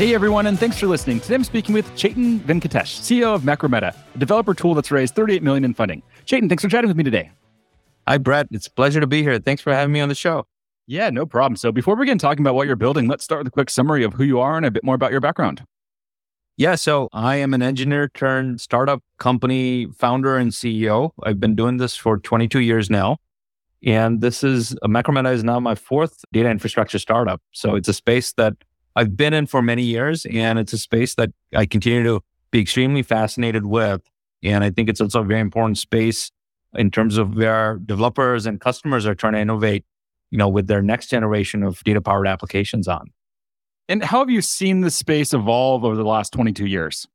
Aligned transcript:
Hey 0.00 0.14
everyone, 0.14 0.46
and 0.46 0.58
thanks 0.58 0.78
for 0.78 0.86
listening. 0.86 1.20
Today 1.20 1.34
I'm 1.34 1.44
speaking 1.44 1.74
with 1.74 1.86
Chetan 1.90 2.40
Venkatesh, 2.40 3.00
CEO 3.02 3.34
of 3.34 3.42
Macrometa, 3.42 3.94
a 4.14 4.18
developer 4.18 4.54
tool 4.54 4.72
that's 4.72 4.90
raised 4.90 5.14
38 5.14 5.42
million 5.42 5.62
in 5.62 5.74
funding. 5.74 6.02
Chetan, 6.24 6.48
thanks 6.48 6.62
for 6.62 6.70
chatting 6.70 6.88
with 6.88 6.96
me 6.96 7.04
today. 7.04 7.30
Hi, 8.08 8.16
Brett. 8.16 8.46
It's 8.50 8.66
a 8.66 8.70
pleasure 8.70 9.00
to 9.00 9.06
be 9.06 9.22
here. 9.22 9.38
Thanks 9.38 9.60
for 9.60 9.74
having 9.74 9.92
me 9.92 10.00
on 10.00 10.08
the 10.08 10.14
show. 10.14 10.46
Yeah, 10.86 11.10
no 11.10 11.26
problem. 11.26 11.54
So 11.56 11.70
before 11.70 11.96
we 11.96 12.06
begin 12.06 12.16
talking 12.16 12.42
about 12.42 12.54
what 12.54 12.66
you're 12.66 12.76
building, 12.76 13.08
let's 13.08 13.24
start 13.24 13.40
with 13.40 13.48
a 13.48 13.50
quick 13.50 13.68
summary 13.68 14.02
of 14.02 14.14
who 14.14 14.24
you 14.24 14.40
are 14.40 14.56
and 14.56 14.64
a 14.64 14.70
bit 14.70 14.84
more 14.84 14.94
about 14.94 15.10
your 15.10 15.20
background. 15.20 15.66
Yeah, 16.56 16.76
so 16.76 17.10
I 17.12 17.36
am 17.36 17.52
an 17.52 17.60
engineer 17.60 18.08
turned 18.08 18.62
startup 18.62 19.02
company 19.18 19.86
founder 19.98 20.38
and 20.38 20.50
CEO. 20.50 21.10
I've 21.22 21.40
been 21.40 21.54
doing 21.54 21.76
this 21.76 21.94
for 21.94 22.16
22 22.16 22.60
years 22.60 22.88
now. 22.88 23.18
And 23.84 24.22
this 24.22 24.42
is 24.42 24.74
Macrometa 24.82 25.34
is 25.34 25.44
now 25.44 25.60
my 25.60 25.74
fourth 25.74 26.24
data 26.32 26.48
infrastructure 26.48 26.98
startup. 26.98 27.42
So 27.52 27.74
it's 27.74 27.88
a 27.88 27.94
space 27.94 28.32
that 28.38 28.54
I've 28.96 29.16
been 29.16 29.32
in 29.32 29.46
for 29.46 29.62
many 29.62 29.82
years, 29.82 30.26
and 30.26 30.58
it's 30.58 30.72
a 30.72 30.78
space 30.78 31.14
that 31.14 31.30
I 31.54 31.66
continue 31.66 32.02
to 32.04 32.20
be 32.50 32.60
extremely 32.60 33.02
fascinated 33.02 33.66
with. 33.66 34.02
And 34.42 34.64
I 34.64 34.70
think 34.70 34.88
it's 34.88 35.00
also 35.00 35.20
a 35.20 35.24
very 35.24 35.40
important 35.40 35.78
space 35.78 36.30
in 36.74 36.90
terms 36.90 37.18
of 37.18 37.36
where 37.36 37.78
developers 37.84 38.46
and 38.46 38.60
customers 38.60 39.06
are 39.06 39.14
trying 39.14 39.34
to 39.34 39.40
innovate, 39.40 39.84
you 40.30 40.38
know, 40.38 40.48
with 40.48 40.66
their 40.66 40.82
next 40.82 41.08
generation 41.08 41.62
of 41.62 41.82
data 41.84 42.00
powered 42.00 42.26
applications 42.26 42.88
on. 42.88 43.10
And 43.88 44.04
how 44.04 44.20
have 44.20 44.30
you 44.30 44.40
seen 44.40 44.82
the 44.82 44.90
space 44.90 45.34
evolve 45.34 45.84
over 45.84 45.96
the 45.96 46.04
last 46.04 46.32
22 46.32 46.66
years? 46.66 47.06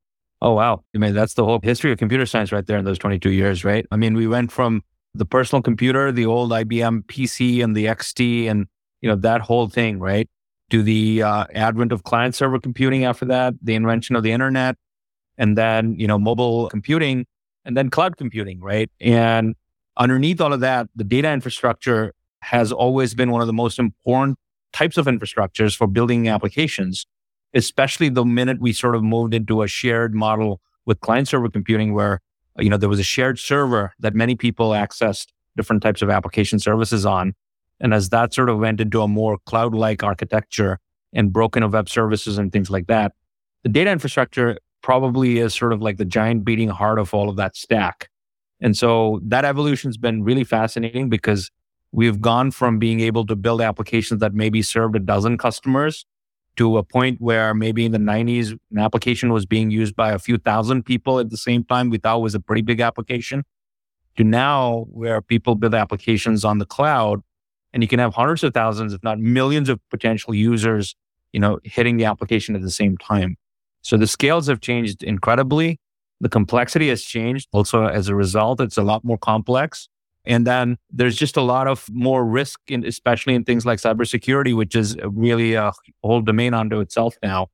Oh, 0.42 0.54
wow. 0.54 0.84
I 0.94 0.98
mean, 0.98 1.14
that's 1.14 1.34
the 1.34 1.46
whole 1.46 1.60
history 1.64 1.92
of 1.92 1.98
computer 1.98 2.26
science 2.26 2.52
right 2.52 2.66
there 2.66 2.78
in 2.78 2.86
those 2.86 3.00
22 3.00 3.32
years, 3.32 3.64
right? 3.64 3.86
I 3.92 3.96
mean, 3.96 4.14
we 4.16 4.28
went 4.28 4.52
from 4.52 4.84
the 5.14 5.26
personal 5.26 5.62
computer, 5.62 6.12
the 6.12 6.26
old 6.26 6.52
IBM 6.52 7.06
PC 7.06 7.64
and 7.64 7.76
the 7.76 7.86
XT 7.86 8.50
and, 8.50 8.68
you 9.02 9.10
know, 9.10 9.16
that 9.16 9.42
whole 9.42 9.68
thing, 9.70 10.00
right? 10.00 10.30
To 10.70 10.82
the 10.82 11.22
uh, 11.22 11.46
advent 11.54 11.92
of 11.92 12.04
client 12.04 12.36
server 12.36 12.60
computing 12.60 13.06
after 13.06 13.26
that, 13.26 13.54
the 13.62 13.76
invention 13.76 14.16
of 14.16 14.24
the 14.24 14.32
internet, 14.32 14.76
and 15.38 15.58
then, 15.58 15.96
you 16.00 16.08
know, 16.08 16.18
mobile 16.18 16.70
computing 16.70 17.26
and 17.66 17.76
then 17.76 17.90
cloud 17.90 18.18
computing, 18.18 18.62
right? 18.62 18.90
And 19.00 19.56
underneath 19.98 20.40
all 20.42 20.54
of 20.54 20.60
that, 20.62 20.88
the 20.96 21.04
data 21.04 21.32
infrastructure 21.32 22.14
has 22.42 22.72
always 22.72 23.14
been 23.16 23.32
one 23.32 23.42
of 23.42 23.48
the 23.48 23.54
most 23.54 23.80
important 23.80 24.38
types 24.72 24.98
of 24.98 25.06
infrastructures 25.08 25.76
for 25.76 25.88
building 25.88 26.28
applications, 26.28 27.06
especially 27.54 28.10
the 28.10 28.26
minute 28.26 28.60
we 28.60 28.74
sort 28.74 28.96
of 28.96 29.04
moved 29.04 29.34
into 29.34 29.62
a 29.62 29.68
shared 29.68 30.14
model 30.14 30.62
with 30.86 31.00
client 31.00 31.28
server 31.28 31.50
computing 31.50 31.94
where, 31.94 32.22
you 32.60 32.70
know, 32.70 32.78
there 32.78 32.90
was 32.90 33.00
a 33.00 33.04
shared 33.04 33.40
server 33.40 33.94
that 34.00 34.14
many 34.14 34.36
people 34.36 34.72
accessed 34.72 35.28
different 35.58 35.82
types 35.82 36.02
of 36.02 36.10
application 36.10 36.60
services 36.60 37.06
on. 37.06 37.34
And 37.80 37.94
as 37.94 38.10
that 38.10 38.34
sort 38.34 38.50
of 38.50 38.60
went 38.60 38.80
into 38.80 39.02
a 39.02 39.08
more 39.08 39.38
cloud 39.46 39.74
like 39.74 40.04
architecture 40.04 40.80
and 41.14 41.32
broken 41.32 41.64
of 41.64 41.74
web 41.74 41.90
services 41.90 42.38
and 42.38 42.52
things 42.52 42.70
like 42.70 42.88
that, 42.88 43.14
the 43.64 43.70
data 43.70 43.92
infrastructure 43.92 44.58
probably 44.82 45.40
is 45.40 45.54
sort 45.54 45.74
of 45.74 45.82
like 45.82 45.98
the 45.98 46.06
giant 46.06 46.46
beating 46.46 46.70
heart 46.70 47.00
of 47.00 47.14
all 47.14 47.30
of 47.30 47.36
that 47.38 47.56
stack. 47.56 48.10
And 48.62 48.78
so 48.78 49.20
that 49.24 49.44
evolution's 49.44 49.98
been 49.98 50.24
really 50.24 50.44
fascinating 50.44 51.10
because 51.10 51.52
we've 51.92 52.22
gone 52.22 52.52
from 52.52 52.80
being 52.80 53.00
able 53.00 53.26
to 53.26 53.36
build 53.36 53.62
applications 53.62 54.20
that 54.20 54.34
maybe 54.34 54.62
served 54.62 54.96
a 54.96 55.00
dozen 55.00 55.38
customers 55.38 56.06
to 56.58 56.78
a 56.78 56.84
point 56.84 57.20
where 57.20 57.54
maybe 57.54 57.86
in 57.86 57.92
the 57.92 57.98
90s 57.98 58.58
an 58.72 58.80
application 58.80 59.34
was 59.34 59.46
being 59.46 59.72
used 59.72 59.96
by 59.96 60.12
a 60.12 60.20
few 60.20 60.38
thousand 60.38 60.84
people 60.84 61.20
at 61.20 61.30
the 61.30 61.38
same 61.38 61.64
time 61.64 61.90
we 61.90 61.98
thought 61.98 62.22
was 62.22 62.36
a 62.36 62.40
pretty 62.40 62.62
big 62.62 62.80
application 62.80 63.44
to 64.18 64.24
now 64.24 64.86
where 64.90 65.22
people 65.22 65.56
build 65.56 65.76
applications 65.76 66.46
on 66.46 66.60
the 66.60 66.66
cloud 66.66 67.22
and 67.76 67.84
you 67.84 67.90
can 67.90 68.00
have 68.00 68.16
hundreds 68.16 68.42
of 68.44 68.54
thousands, 68.54 68.94
if 68.94 69.04
not 69.04 69.20
millions 69.20 69.68
of 69.68 69.82
potential 69.90 70.34
users, 70.34 70.96
you 71.34 71.42
know, 71.42 71.60
hitting 71.66 71.98
the 71.98 72.06
application 72.06 72.56
at 72.56 72.62
the 72.62 72.72
same 72.72 72.98
time. 72.98 73.36
So 73.82 73.98
the 73.98 74.08
scales 74.08 74.48
have 74.48 74.62
changed 74.62 75.04
incredibly. 75.04 75.82
The 76.22 76.30
complexity 76.30 76.88
has 76.88 77.04
changed. 77.04 77.50
Also, 77.52 77.86
as 77.86 78.08
a 78.08 78.16
result, 78.16 78.62
it's 78.62 78.78
a 78.78 78.82
lot 78.82 79.04
more 79.04 79.18
complex. 79.18 79.90
And 80.26 80.48
then 80.48 80.78
there's 80.90 81.18
just 81.18 81.36
a 81.36 81.42
lot 81.42 81.68
of 81.68 81.86
more 81.92 82.26
risk, 82.26 82.62
in, 82.70 82.86
especially 82.86 83.36
in 83.36 83.44
things 83.44 83.66
like 83.66 83.80
cybersecurity, 83.80 84.56
which 84.56 84.74
is 84.74 84.96
really 85.04 85.56
a 85.56 85.74
whole 86.02 86.22
domain 86.22 86.54
unto 86.54 86.80
itself 86.80 87.18
now. 87.22 87.48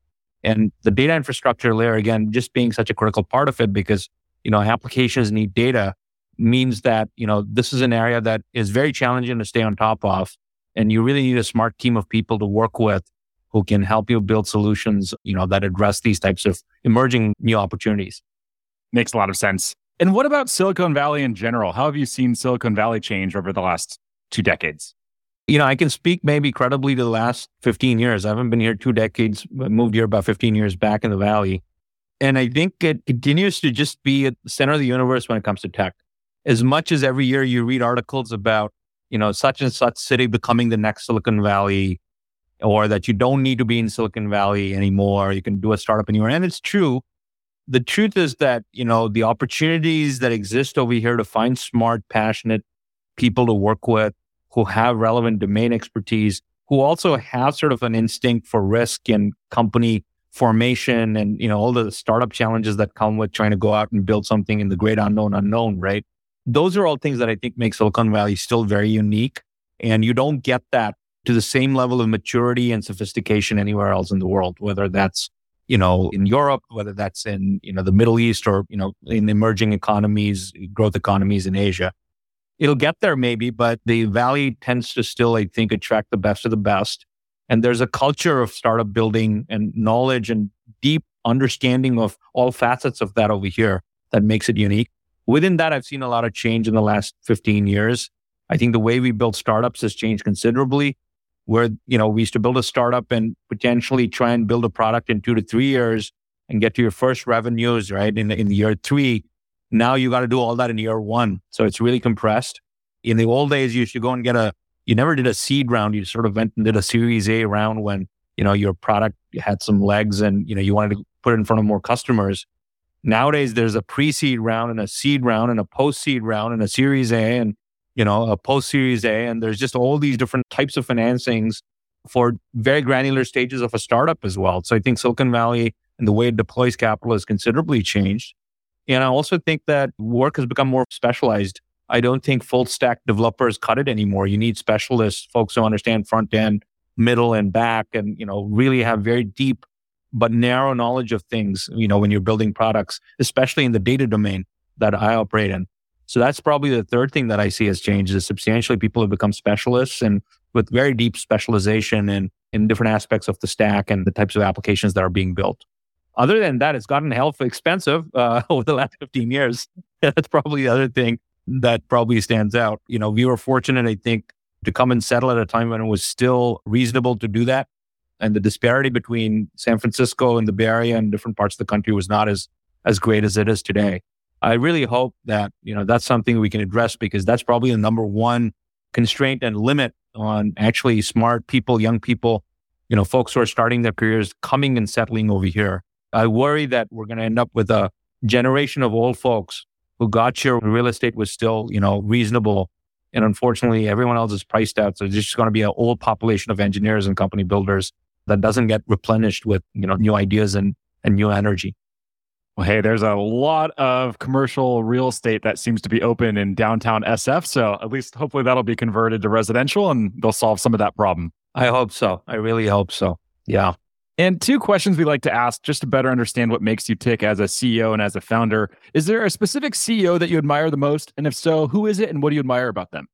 And 0.43 0.71
the 0.83 0.91
data 0.91 1.15
infrastructure 1.15 1.73
layer, 1.73 1.95
again, 1.95 2.31
just 2.31 2.53
being 2.53 2.71
such 2.71 2.91
a 2.91 2.93
critical 2.93 3.23
part 3.23 3.49
of 3.49 3.59
it 3.59 3.73
because, 3.73 4.07
you 4.43 4.51
know, 4.51 4.61
applications 4.61 5.31
need 5.31 5.55
data 5.55 5.95
means 6.38 6.81
that, 6.81 7.09
you 7.16 7.28
know, 7.28 7.46
this 7.47 7.74
is 7.74 7.81
an 7.81 7.94
area 7.94 8.22
that 8.22 8.42
is 8.53 8.69
very 8.69 8.92
challenging 8.92 9.40
to 9.40 9.46
stay 9.46 9.62
on 9.62 9.75
top 9.75 10.03
of. 10.03 10.36
And 10.75 10.92
you 10.92 11.03
really 11.03 11.22
need 11.22 11.38
a 11.38 11.44
smart 11.44 11.78
team 11.78 11.97
of 11.97 12.08
people 12.08 12.40
to 12.40 12.46
work 12.46 12.80
with 12.80 13.03
who 13.50 13.64
can 13.64 13.84
help 13.84 14.09
you 14.09 14.22
build 14.22 14.47
solutions, 14.47 15.14
you 15.24 15.36
know, 15.36 15.46
that 15.46 15.64
address 15.64 16.02
these 16.02 16.19
types 16.19 16.46
of 16.46 16.62
emerging 16.84 17.34
new 17.40 17.58
opportunities. 17.58 18.22
Makes 18.94 19.14
a 19.14 19.18
lot 19.18 19.30
of 19.30 19.38
sense. 19.38 19.75
And 20.00 20.14
what 20.14 20.25
about 20.25 20.50
Silicon 20.50 20.94
Valley 20.94 21.24
in 21.24 21.36
general? 21.36 21.74
How 21.74 21.86
have 21.86 21.96
you 21.96 22.06
seen 22.06 22.34
Silicon 22.34 22.74
Valley 22.74 23.00
change 23.00 23.36
over 23.36 23.53
the 23.53 23.62
last 23.62 24.00
two 24.31 24.42
decades? 24.42 24.96
You 25.48 25.58
know, 25.58 25.66
I 25.66 25.75
can 25.75 25.90
speak 25.90 26.24
maybe 26.24 26.52
credibly 26.52 26.96
to 26.96 27.03
the 27.03 27.09
last 27.09 27.50
15 27.62 28.00
years. 28.00 28.25
I 28.25 28.30
haven't 28.30 28.50
been 28.50 28.59
here 28.59 28.74
two 28.74 28.94
decades, 28.94 29.46
moved 29.52 29.94
here 29.94 30.06
about 30.06 30.25
15 30.25 30.56
years 30.56 30.75
back 30.75 31.03
in 31.03 31.12
the 31.12 31.18
Valley. 31.18 31.62
And 32.22 32.38
I 32.38 32.48
think 32.48 32.75
it 32.84 33.06
continues 33.06 33.59
to 33.62 33.72
just 33.72 34.02
be 34.03 34.28
at 34.28 34.36
the 34.44 34.50
center 34.50 34.74
of 34.74 34.80
the 34.80 34.86
universe 34.86 35.28
when 35.28 35.38
it 35.38 35.44
comes 35.44 35.62
to 35.62 35.69
tech 35.69 35.96
as 36.46 36.63
much 36.63 36.91
as 36.91 37.03
every 37.03 37.25
year 37.25 37.44
you 37.44 37.63
read 37.63 37.81
articles 37.81 38.31
about, 38.31 38.74
you 39.09 39.18
know, 39.18 39.31
such 39.31 39.62
and 39.62 39.72
such 39.72 39.97
city 39.97 40.25
becoming 40.28 40.69
the 40.69 40.78
next 40.78 41.06
Silicon 41.06 41.41
Valley, 41.41 42.00
or 42.62 42.88
that 42.88 43.07
you 43.07 43.13
don't 43.13 43.44
need 43.44 43.57
to 43.57 43.66
be 43.66 43.79
in 43.79 43.90
Silicon 43.90 44.29
Valley 44.29 44.75
anymore, 44.75 45.31
you 45.31 45.41
can 45.41 45.59
do 45.59 45.74
a 45.74 45.78
startup 45.78 46.09
anywhere. 46.09 46.30
And 46.30 46.46
it's 46.46 46.59
true. 46.59 47.01
The 47.68 47.80
truth 47.80 48.18
is 48.18 48.35
that, 48.35 48.63
you 48.74 48.84
know, 48.85 49.07
the 49.07 49.24
opportunities 49.24 50.19
that 50.19 50.31
exist 50.31 50.78
over 50.78 50.94
here 50.94 51.16
to 51.16 51.24
find 51.24 51.57
smart, 51.57 52.03
passionate 52.09 52.63
people 53.18 53.46
to 53.46 53.53
work 53.53 53.88
with 53.88 54.13
who 54.53 54.66
have 54.66 54.97
relevant 54.97 55.40
domain 55.40 55.72
expertise, 55.72 56.41
who 56.68 56.80
also 56.80 57.18
have 57.18 57.56
sort 57.56 57.72
of 57.72 57.84
an 57.84 57.96
instinct 57.96 58.47
for 58.47 58.63
risk 58.63 59.09
and 59.09 59.34
company 59.50 60.03
formation 60.31 61.16
and, 61.16 61.40
you 61.40 61.47
know, 61.47 61.57
all 61.57 61.74
the 61.74 61.91
startup 61.91 62.31
challenges 62.31 62.78
that 62.78 62.96
come 62.96 63.18
with 63.18 63.31
trying 63.31 63.51
to 63.51 63.57
go 63.57 63.74
out 63.74 63.91
and 63.91 64.06
build 64.06 64.25
something 64.25 64.59
in 64.59 64.69
the 64.69 64.78
great 64.78 64.97
unknown 64.97 65.34
unknown, 65.34 65.80
right? 65.80 66.06
Those 66.46 66.75
are 66.78 66.85
all 66.85 66.97
things 66.97 67.19
that 67.19 67.29
I 67.29 67.35
think 67.35 67.57
make 67.57 67.74
Silicon 67.74 68.12
Valley 68.12 68.35
still 68.35 68.63
very 68.63 68.90
unique. 68.90 69.41
And 69.79 70.06
you 70.06 70.13
don't 70.13 70.40
get 70.40 70.63
that 70.72 70.96
to 71.25 71.34
the 71.34 71.41
same 71.41 71.75
level 71.75 72.02
of 72.02 72.09
maturity 72.09 72.72
and 72.72 72.84
sophistication 72.84 73.59
anywhere 73.59 73.91
else 73.91 74.12
in 74.12 74.19
the 74.19 74.28
world, 74.28 74.57
whether 74.59 74.90
that's, 74.90 75.30
you 75.68 75.78
know, 75.78 76.09
in 76.13 76.25
Europe, 76.25 76.63
whether 76.69 76.94
that's 76.94 77.25
in, 77.25 77.59
you 77.63 77.72
know, 77.74 77.84
the 77.84 77.91
Middle 77.91 78.19
East 78.19 78.47
or, 78.47 78.66
you 78.69 78.78
know, 78.78 78.94
in 79.06 79.30
emerging 79.30 79.74
economies, 79.74 80.51
growth 80.74 80.96
economies 80.96 81.46
in 81.46 81.56
Asia. 81.56 81.91
It'll 82.59 82.75
get 82.75 82.96
there 83.01 83.16
maybe, 83.16 83.50
but 83.50 83.80
the 83.85 84.06
Valley 84.06 84.57
tends 84.62 84.94
to 84.94 85.03
still, 85.03 85.35
I 85.35 85.46
think, 85.46 85.72
attract 85.72 86.12
the 86.12 86.18
best 86.18 86.46
of 86.46 86.51
the 86.51 86.57
best. 86.57 87.06
And 87.50 87.63
there's 87.63 87.81
a 87.81 87.88
culture 87.88 88.41
of 88.41 88.51
startup 88.51 88.94
building 88.94 89.45
and 89.50 89.74
knowledge 89.75 90.30
and 90.30 90.51
deep 90.81 91.04
understanding 91.25 92.00
of 92.00 92.18
all 92.33 92.51
facets 92.51 93.01
of 93.01 93.13
that 93.15 93.31
over 93.31 93.48
here 93.48 93.83
that 94.12 94.24
makes 94.24 94.48
it 94.50 94.57
unique. 94.57 94.89
Within 95.27 95.57
that, 95.57 95.73
I've 95.73 95.85
seen 95.85 96.01
a 96.01 96.09
lot 96.09 96.25
of 96.25 96.33
change 96.33 96.68
in 96.68 96.73
the 96.73 96.81
last 96.81 97.15
15 97.23 97.68
years. 97.68 98.09
I 98.50 98.57
think 98.57 98.73
the 98.73 98.79
way 98.79 99.00
we 99.00 99.12
build 99.12 99.35
startups 99.35 99.81
has 99.81 99.94
changed 99.95 100.23
considerably. 100.23 100.97
Where, 101.45 101.69
you 101.88 101.97
know, 101.97 102.07
we 102.07 102.21
used 102.21 102.33
to 102.33 102.39
build 102.39 102.57
a 102.57 102.63
startup 102.63 103.12
and 103.12 103.35
potentially 103.50 104.07
try 104.07 104.31
and 104.31 104.47
build 104.47 104.63
a 104.63 104.69
product 104.69 105.09
in 105.09 105.21
two 105.21 105.33
to 105.35 105.41
three 105.41 105.65
years 105.65 106.12
and 106.47 106.62
get 106.62 106.75
to 106.75 106.81
your 106.81 106.91
first 106.91 107.25
revenues, 107.25 107.91
right? 107.91 108.15
In, 108.15 108.29
in 108.29 108.51
year 108.51 108.75
three. 108.75 109.23
Now 109.71 109.95
you 109.95 110.09
got 110.09 110.19
to 110.19 110.27
do 110.27 110.39
all 110.39 110.56
that 110.57 110.69
in 110.69 110.77
year 110.77 111.00
one. 111.00 111.41
So 111.50 111.63
it's 111.63 111.81
really 111.81 112.00
compressed. 112.00 112.62
In 113.03 113.17
the 113.17 113.25
old 113.25 113.50
days, 113.50 113.74
you 113.74 113.81
used 113.81 113.94
to 113.94 114.00
go 114.00 114.12
and 114.12 114.24
get 114.24 114.35
a, 114.35 114.53
you 114.85 114.95
never 114.95 115.15
did 115.15 115.27
a 115.27 115.33
seed 115.33 115.71
round. 115.71 115.95
You 115.95 116.06
sort 116.06 116.25
of 116.25 116.35
went 116.35 116.53
and 116.56 116.65
did 116.65 116.75
a 116.75 116.81
series 116.81 117.29
A 117.29 117.45
round 117.45 117.83
when, 117.83 118.07
you 118.38 118.44
know, 118.44 118.53
your 118.53 118.74
product 118.74 119.15
had 119.39 119.63
some 119.63 119.81
legs 119.81 120.21
and, 120.21 120.47
you 120.47 120.56
know, 120.56 120.62
you 120.62 120.75
wanted 120.75 120.97
to 120.97 121.06
put 121.24 121.31
it 121.31 121.38
in 121.38 121.45
front 121.45 121.59
of 121.59 121.65
more 121.65 121.79
customers. 121.79 122.45
Nowadays, 123.03 123.56
there's 123.56 123.75
a 123.75 123.81
pre-seed 123.81 124.39
round 124.39 124.71
and 124.71 124.80
a 124.80 124.88
seed 124.88 125.25
round 125.25 125.50
and 125.50 125.59
a 125.59 125.65
post-seed 125.65 126.24
round 126.24 126.53
and 126.53 126.62
a 126.62 126.68
Series 126.68 127.12
A 127.12 127.38
and 127.38 127.56
you 127.95 128.06
know 128.06 128.30
a 128.31 128.38
post-Series 128.38 129.03
A, 129.03 129.25
and 129.27 129.42
there's 129.42 129.59
just 129.59 129.75
all 129.75 129.98
these 129.98 130.18
different 130.18 130.50
types 130.50 130.77
of 130.77 130.86
financings 130.86 131.62
for 132.07 132.33
very 132.53 132.81
granular 132.81 133.24
stages 133.24 133.62
of 133.62 133.74
a 133.74 133.80
startup 133.80 134.19
as 134.24 134.38
well. 134.38 134.62
So 134.63 134.75
I 134.75 134.80
think 134.80 134.98
Silicon 135.00 135.31
Valley 135.31 135.75
and 136.00 136.07
the 136.07 136.12
way 136.12 136.27
it 136.27 136.38
deploys 136.38 136.75
capital 136.75 137.13
has 137.13 137.25
considerably 137.25 137.81
changed. 137.83 138.33
And 138.88 139.03
I 139.03 139.07
also 139.07 139.38
think 139.38 139.63
that 139.68 139.92
work 140.00 140.38
has 140.38 140.45
become 140.45 140.68
more 140.68 140.86
specialized. 140.89 141.62
I 141.89 142.01
don't 142.01 142.24
think 142.24 142.44
full 142.44 142.65
stack 142.65 143.00
developers 143.06 143.57
cut 143.57 143.77
it 143.77 143.88
anymore. 143.88 144.25
You 144.25 144.38
need 144.38 144.57
specialists, 144.57 145.27
folks 145.31 145.56
who 145.56 145.63
understand 145.63 146.07
front 146.07 146.33
end, 146.33 146.63
middle 146.98 147.33
and 147.33 147.53
back, 147.53 147.88
and 147.94 148.19
you 148.19 148.25
know, 148.25 148.45
really 148.45 148.81
have 148.81 149.01
very 149.01 149.24
deep 149.24 149.65
but 150.13 150.31
narrow 150.31 150.74
knowledge 150.74 151.12
of 151.12 151.24
things, 151.24 151.69
you 151.74 151.88
know, 151.88 151.98
when 151.98 152.12
you're 152.12 152.19
building 152.19 152.54
products, 152.54 153.00
especially 153.19 153.66
in 153.66 153.72
the 153.72 153.80
data 153.80 154.08
domain 154.08 154.46
that 154.78 154.94
I 154.94 155.16
operate 155.16 155.52
in. 155.52 155.68
So 156.06 156.19
that's 156.19 156.42
probably 156.42 156.72
the 156.72 156.84
third 156.84 157.12
thing 157.12 157.30
that 157.30 157.40
I 157.40 157.50
see 157.50 157.66
has 157.68 157.80
changed 157.80 158.13
is 158.13 158.25
substantially 158.25 158.78
people 158.78 159.02
have 159.02 159.10
become 159.10 159.31
specialists 159.31 160.02
and 160.02 160.22
with 160.54 160.69
very 160.69 160.94
deep 160.94 161.16
specialization 161.16 162.10
in, 162.10 162.31
in 162.52 162.68
different 162.68 162.92
aspects 162.92 163.30
of 163.30 163.40
the 163.40 163.48
stack 163.48 163.90
and 163.90 164.06
the 164.06 164.12
types 164.12 164.36
of 164.36 164.42
applications 164.42 164.94
that 164.94 165.04
are 165.04 165.10
being 165.10 165.34
built. 165.34 165.63
Other 166.18 166.40
than 166.40 166.60
that, 166.60 166.75
it's 166.75 166.86
gotten 166.86 167.12
hell 167.12 167.34
expensive 167.40 168.06
uh, 168.13 168.42
over 168.50 168.63
the 168.63 168.74
last 168.74 168.98
15 169.00 169.31
years. 169.31 169.69
That's 170.02 170.28
probably 170.28 170.63
the 170.63 170.68
other 170.68 170.90
thing 170.90 171.19
that 171.48 171.88
probably 171.88 172.19
stands 172.22 172.56
out. 172.56 172.81
You 172.88 173.00
know, 173.00 173.10
we 173.10 173.25
were 173.25 173.38
fortunate, 173.38 173.86
I 173.86 173.96
think, 173.96 174.34
to 174.66 174.72
come 174.72 174.92
and 174.92 175.04
settle 175.04 175.31
at 175.31 175.38
a 175.38 175.46
time 175.46 175.69
when 175.69 175.81
it 175.81 175.88
was 175.88 176.04
still 176.04 176.62
reasonable 176.66 177.18
to 177.18 177.28
do 177.28 177.46
that. 177.46 177.68
And 178.21 178.35
the 178.35 178.39
disparity 178.39 178.89
between 178.89 179.50
San 179.57 179.79
Francisco 179.79 180.38
and 180.38 180.47
the 180.47 180.53
Bay 180.53 180.68
Area 180.68 180.95
and 180.95 181.12
different 181.12 181.35
parts 181.35 181.56
of 181.56 181.57
the 181.57 181.65
country 181.65 181.91
was 181.91 182.07
not 182.07 182.29
as, 182.29 182.47
as 182.85 183.00
great 183.00 183.23
as 183.23 183.35
it 183.35 183.50
is 183.50 183.63
today. 183.63 184.01
I 184.44 184.53
really 184.53 184.83
hope 184.83 185.15
that, 185.25 185.51
you 185.63 185.75
know, 185.75 185.83
that's 185.83 186.06
something 186.06 186.39
we 186.39 186.50
can 186.50 186.62
address 186.62 186.95
because 186.95 187.25
that's 187.25 187.44
probably 187.44 187.71
the 187.71 187.77
number 187.77 188.06
one 188.06 188.53
constraint 188.94 189.44
and 189.44 189.57
limit 189.57 189.94
on 190.15 190.53
actually 190.57 191.01
smart 191.01 191.47
people, 191.47 191.81
young 191.81 192.00
people, 192.00 192.44
you 192.89 192.95
know, 192.95 193.03
folks 193.03 193.33
who 193.33 193.39
are 193.39 193.45
starting 193.45 193.81
their 193.81 193.91
careers 193.91 194.33
coming 194.41 194.77
and 194.77 194.89
settling 194.89 195.31
over 195.31 195.45
here. 195.45 195.83
I 196.13 196.27
worry 196.27 196.65
that 196.67 196.88
we're 196.91 197.06
going 197.06 197.17
to 197.17 197.24
end 197.24 197.39
up 197.39 197.50
with 197.53 197.71
a 197.71 197.91
generation 198.25 198.83
of 198.83 198.94
old 198.94 199.17
folks 199.17 199.65
who 199.97 200.09
got 200.09 200.38
here 200.38 200.57
when 200.57 200.71
real 200.71 200.88
estate 200.88 201.15
was 201.15 201.31
still, 201.31 201.67
you 201.71 201.79
know, 201.79 202.01
reasonable. 202.01 202.69
And 203.13 203.24
unfortunately, 203.24 203.88
everyone 203.88 204.17
else 204.17 204.31
is 204.31 204.44
priced 204.44 204.77
out. 204.77 204.97
So 204.97 205.06
there's 205.06 205.25
just 205.25 205.38
going 205.38 205.47
to 205.47 205.51
be 205.51 205.62
an 205.62 205.71
old 205.75 206.00
population 206.00 206.51
of 206.51 206.59
engineers 206.59 207.07
and 207.07 207.15
company 207.15 207.44
builders 207.44 207.94
that 208.27 208.41
doesn't 208.41 208.68
get 208.68 208.81
replenished 208.88 209.45
with, 209.45 209.63
you 209.73 209.88
know, 209.88 209.95
new 209.95 210.15
ideas 210.15 210.56
and, 210.56 210.75
and 211.03 211.15
new 211.15 211.29
energy. 211.29 211.75
Well, 212.57 212.68
hey, 212.68 212.81
there's 212.81 213.01
a 213.01 213.15
lot 213.15 213.71
of 213.71 214.19
commercial 214.19 214.83
real 214.83 215.07
estate 215.07 215.41
that 215.44 215.57
seems 215.57 215.81
to 215.81 215.89
be 215.89 216.01
open 216.01 216.38
in 216.38 216.53
downtown 216.53 217.03
SF. 217.03 217.45
So 217.45 217.77
at 217.81 217.89
least 217.89 218.15
hopefully 218.15 218.44
that'll 218.44 218.63
be 218.63 218.75
converted 218.75 219.21
to 219.21 219.29
residential 219.29 219.89
and 219.89 220.12
they'll 220.21 220.33
solve 220.33 220.59
some 220.59 220.73
of 220.73 220.77
that 220.79 220.95
problem. 220.95 221.31
I 221.56 221.68
hope 221.68 221.91
so. 221.91 222.21
I 222.27 222.35
really 222.35 222.68
hope 222.68 222.91
so. 222.91 223.18
Yeah. 223.47 223.73
And 224.18 224.41
two 224.41 224.59
questions 224.59 224.97
we 224.97 225.06
like 225.06 225.21
to 225.24 225.33
ask 225.33 225.63
just 225.63 225.81
to 225.81 225.88
better 225.88 226.12
understand 226.12 226.51
what 226.51 226.62
makes 226.62 226.89
you 226.89 226.95
tick 226.95 227.24
as 227.24 227.39
a 227.39 227.45
CEO 227.45 227.94
and 227.94 228.01
as 228.01 228.15
a 228.15 228.21
founder. 228.21 228.69
Is 228.94 229.06
there 229.06 229.24
a 229.24 229.29
specific 229.29 229.74
CEO 229.74 230.19
that 230.19 230.29
you 230.29 230.38
admire 230.38 230.69
the 230.69 230.77
most? 230.77 231.13
And 231.17 231.25
if 231.25 231.33
so, 231.33 231.67
who 231.67 231.88
is 231.88 232.00
it 232.00 232.09
and 232.09 232.21
what 232.21 232.29
do 232.29 232.35
you 232.35 232.41
admire 232.41 232.67
about 232.67 232.91
them? 232.91 233.07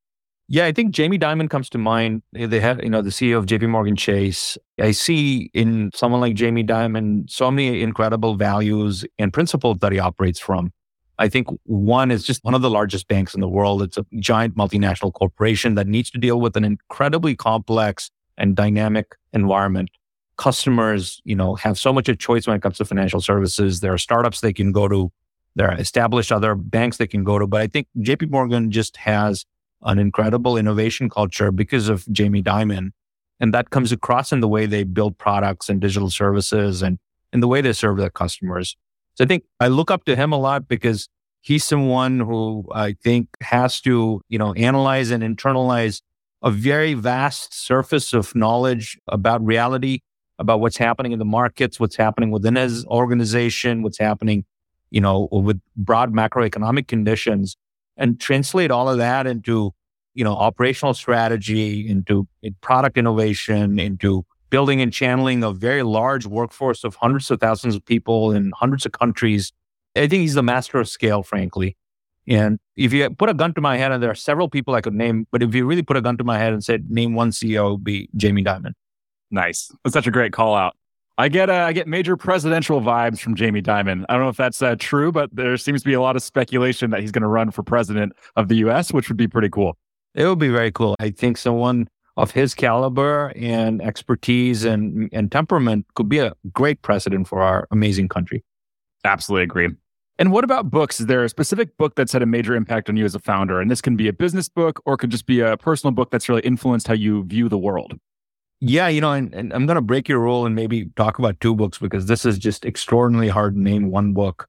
Yeah, 0.49 0.65
I 0.65 0.71
think 0.71 0.91
Jamie 0.91 1.19
Dimon 1.19 1.49
comes 1.49 1.69
to 1.71 1.77
mind. 1.77 2.23
They 2.31 2.61
had, 2.61 2.81
you 2.81 2.89
know, 2.89 3.01
the 3.01 3.09
CEO 3.09 3.37
of 3.37 3.47
JP 3.47 3.67
Morgan 3.67 3.97
Chase. 3.97 4.57
I 4.79 4.91
see 4.91 5.51
in 5.53 5.91
someone 5.93 6.21
like 6.21 6.35
Jamie 6.35 6.63
Dimon 6.63 7.29
so 7.29 7.51
many 7.51 7.81
incredible 7.81 8.35
values 8.35 9.03
and 9.19 9.33
principles 9.33 9.79
that 9.79 9.91
he 9.91 9.99
operates 9.99 10.39
from. 10.39 10.71
I 11.19 11.27
think 11.27 11.47
one 11.63 12.11
is 12.11 12.23
just 12.23 12.43
one 12.45 12.53
of 12.53 12.61
the 12.61 12.69
largest 12.69 13.09
banks 13.09 13.33
in 13.33 13.41
the 13.41 13.49
world. 13.49 13.81
It's 13.81 13.97
a 13.97 14.05
giant 14.19 14.55
multinational 14.55 15.11
corporation 15.11 15.75
that 15.75 15.87
needs 15.87 16.11
to 16.11 16.17
deal 16.17 16.39
with 16.39 16.55
an 16.55 16.63
incredibly 16.63 17.35
complex 17.35 18.09
and 18.37 18.55
dynamic 18.55 19.15
environment. 19.33 19.89
Customers, 20.37 21.19
you 21.25 21.35
know, 21.35 21.55
have 21.55 21.77
so 21.77 21.91
much 21.91 22.07
a 22.07 22.15
choice 22.15 22.47
when 22.47 22.55
it 22.55 22.61
comes 22.61 22.77
to 22.77 22.85
financial 22.85 23.19
services. 23.19 23.81
There 23.81 23.91
are 23.91 23.97
startups 23.97 24.39
they 24.39 24.53
can 24.53 24.71
go 24.71 24.87
to. 24.87 25.11
There 25.55 25.69
are 25.69 25.77
established 25.77 26.31
other 26.31 26.55
banks 26.55 26.97
they 26.97 27.07
can 27.07 27.23
go 27.23 27.37
to. 27.37 27.47
But 27.47 27.61
I 27.61 27.67
think 27.67 27.87
JP 27.97 28.29
Morgan 28.29 28.71
just 28.71 28.95
has 28.97 29.45
an 29.83 29.99
incredible 29.99 30.57
innovation 30.57 31.09
culture 31.09 31.51
because 31.51 31.89
of 31.89 32.11
Jamie 32.11 32.43
Dimon. 32.43 32.91
And 33.39 33.53
that 33.53 33.69
comes 33.69 33.91
across 33.91 34.31
in 34.31 34.39
the 34.39 34.47
way 34.47 34.65
they 34.65 34.83
build 34.83 35.17
products 35.17 35.69
and 35.69 35.79
digital 35.79 36.09
services 36.09 36.81
and 36.81 36.97
in 37.31 37.39
the 37.39 37.47
way 37.47 37.61
they 37.61 37.73
serve 37.73 37.97
their 37.97 38.09
customers. 38.09 38.75
So 39.15 39.23
I 39.23 39.27
think 39.27 39.43
I 39.59 39.67
look 39.67 39.91
up 39.91 40.05
to 40.05 40.15
him 40.15 40.31
a 40.31 40.39
lot 40.39 40.67
because 40.67 41.07
he's 41.41 41.63
someone 41.63 42.19
who 42.19 42.65
I 42.73 42.95
think 43.03 43.29
has 43.41 43.79
to, 43.81 44.21
you 44.29 44.39
know, 44.39 44.53
analyze 44.53 45.11
and 45.11 45.23
internalize 45.23 46.01
a 46.43 46.51
very 46.51 46.93
vast 46.93 47.53
surface 47.53 48.13
of 48.13 48.35
knowledge 48.35 48.97
about 49.07 49.43
reality, 49.45 49.99
about 50.39 50.59
what's 50.59 50.77
happening 50.77 51.11
in 51.11 51.19
the 51.19 51.25
markets, 51.25 51.79
what's 51.79 51.95
happening 51.95 52.31
within 52.31 52.55
his 52.55 52.85
organization, 52.85 53.81
what's 53.81 53.97
happening, 53.97 54.45
you 54.91 55.01
know, 55.01 55.27
with 55.31 55.59
broad 55.75 56.13
macroeconomic 56.13 56.87
conditions 56.87 57.57
and 57.97 58.19
translate 58.19 58.71
all 58.71 58.87
of 58.87 58.97
that 58.99 59.27
into, 59.27 59.73
you 60.13 60.23
know, 60.23 60.33
operational 60.33 60.93
strategy, 60.93 61.89
into 61.89 62.27
product 62.61 62.97
innovation, 62.97 63.79
into 63.79 64.25
building 64.49 64.79
and 64.81 64.93
channeling 64.93 65.43
a 65.43 65.51
very 65.51 65.83
large 65.83 66.25
workforce 66.25 66.83
of 66.83 66.95
hundreds 66.95 67.29
of 67.29 67.39
thousands 67.39 67.75
of 67.75 67.83
people 67.83 68.31
in 68.31 68.51
hundreds 68.55 68.85
of 68.85 68.93
countries. 68.93 69.51
I 69.95 70.01
think 70.01 70.21
he's 70.21 70.35
the 70.35 70.43
master 70.43 70.79
of 70.79 70.87
scale, 70.87 71.23
frankly. 71.23 71.75
And 72.27 72.59
if 72.75 72.93
you 72.93 73.09
put 73.09 73.29
a 73.29 73.33
gun 73.33 73.53
to 73.53 73.61
my 73.61 73.77
head, 73.77 73.91
and 73.91 74.03
there 74.03 74.11
are 74.11 74.15
several 74.15 74.49
people 74.49 74.75
I 74.75 74.81
could 74.81 74.93
name, 74.93 75.27
but 75.31 75.41
if 75.41 75.55
you 75.55 75.65
really 75.65 75.81
put 75.81 75.97
a 75.97 76.01
gun 76.01 76.17
to 76.17 76.23
my 76.23 76.37
head 76.37 76.53
and 76.53 76.63
said, 76.63 76.89
name 76.89 77.15
one 77.15 77.31
CEO, 77.31 77.67
it 77.67 77.71
would 77.71 77.83
be 77.83 78.09
Jamie 78.15 78.43
Dimon. 78.43 78.73
Nice. 79.31 79.71
That's 79.83 79.93
such 79.93 80.07
a 80.07 80.11
great 80.11 80.33
call 80.33 80.55
out. 80.55 80.75
I 81.19 81.29
get 81.29 81.49
uh, 81.49 81.53
I 81.53 81.73
get 81.73 81.87
major 81.87 82.15
presidential 82.15 82.79
vibes 82.79 83.19
from 83.19 83.35
Jamie 83.35 83.61
Dimon. 83.61 84.05
I 84.07 84.13
don't 84.13 84.23
know 84.23 84.29
if 84.29 84.37
that's 84.37 84.61
uh, 84.61 84.75
true, 84.77 85.11
but 85.11 85.35
there 85.35 85.57
seems 85.57 85.81
to 85.81 85.85
be 85.87 85.93
a 85.93 86.01
lot 86.01 86.15
of 86.15 86.21
speculation 86.21 86.91
that 86.91 87.01
he's 87.01 87.11
going 87.11 87.23
to 87.23 87.27
run 87.27 87.49
for 87.49 87.63
president 87.63 88.13
of 88.35 88.49
the 88.49 88.55
U.S., 88.57 88.93
which 88.93 89.09
would 89.09 89.17
be 89.17 89.27
pretty 89.27 89.49
cool. 89.49 89.77
It 90.13 90.25
would 90.25 90.37
be 90.37 90.49
very 90.49 90.71
cool. 90.71 90.95
I 90.99 91.09
think 91.09 91.37
someone 91.37 91.87
of 92.17 92.31
his 92.31 92.53
caliber 92.53 93.33
and 93.35 93.81
expertise 93.81 94.63
and 94.63 95.09
and 95.11 95.31
temperament 95.31 95.87
could 95.95 96.07
be 96.07 96.19
a 96.19 96.33
great 96.53 96.83
president 96.83 97.27
for 97.27 97.41
our 97.41 97.67
amazing 97.71 98.09
country. 98.09 98.43
Absolutely 99.03 99.43
agree. 99.43 99.69
And 100.19 100.31
what 100.31 100.43
about 100.43 100.69
books? 100.69 100.99
Is 100.99 101.05
there 101.05 101.23
a 101.23 101.29
specific 101.29 101.77
book 101.77 101.95
that's 101.95 102.11
had 102.11 102.23
a 102.23 102.25
major 102.25 102.55
impact 102.55 102.89
on 102.89 102.97
you 102.97 103.05
as 103.05 103.15
a 103.15 103.19
founder? 103.19 103.59
And 103.59 103.69
this 103.69 103.81
can 103.81 103.95
be 103.95 104.07
a 104.07 104.13
business 104.13 104.49
book 104.49 104.81
or 104.85 104.97
could 104.97 105.11
just 105.11 105.27
be 105.27 105.41
a 105.41 105.57
personal 105.57 105.91
book 105.91 106.09
that's 106.09 106.27
really 106.27 106.41
influenced 106.41 106.87
how 106.87 106.95
you 106.95 107.23
view 107.25 107.49
the 107.49 107.57
world. 107.57 107.93
Yeah, 108.59 108.87
you 108.87 109.01
know, 109.01 109.11
and, 109.13 109.33
and 109.35 109.53
I'm 109.53 109.67
going 109.67 109.75
to 109.75 109.81
break 109.81 110.09
your 110.09 110.19
rule 110.19 110.45
and 110.45 110.55
maybe 110.55 110.89
talk 110.95 111.19
about 111.19 111.39
two 111.39 111.55
books 111.55 111.77
because 111.77 112.07
this 112.07 112.25
is 112.25 112.39
just 112.39 112.65
extraordinarily 112.65 113.29
hard 113.29 113.53
to 113.53 113.61
name 113.61 113.91
one 113.91 114.13
book. 114.13 114.47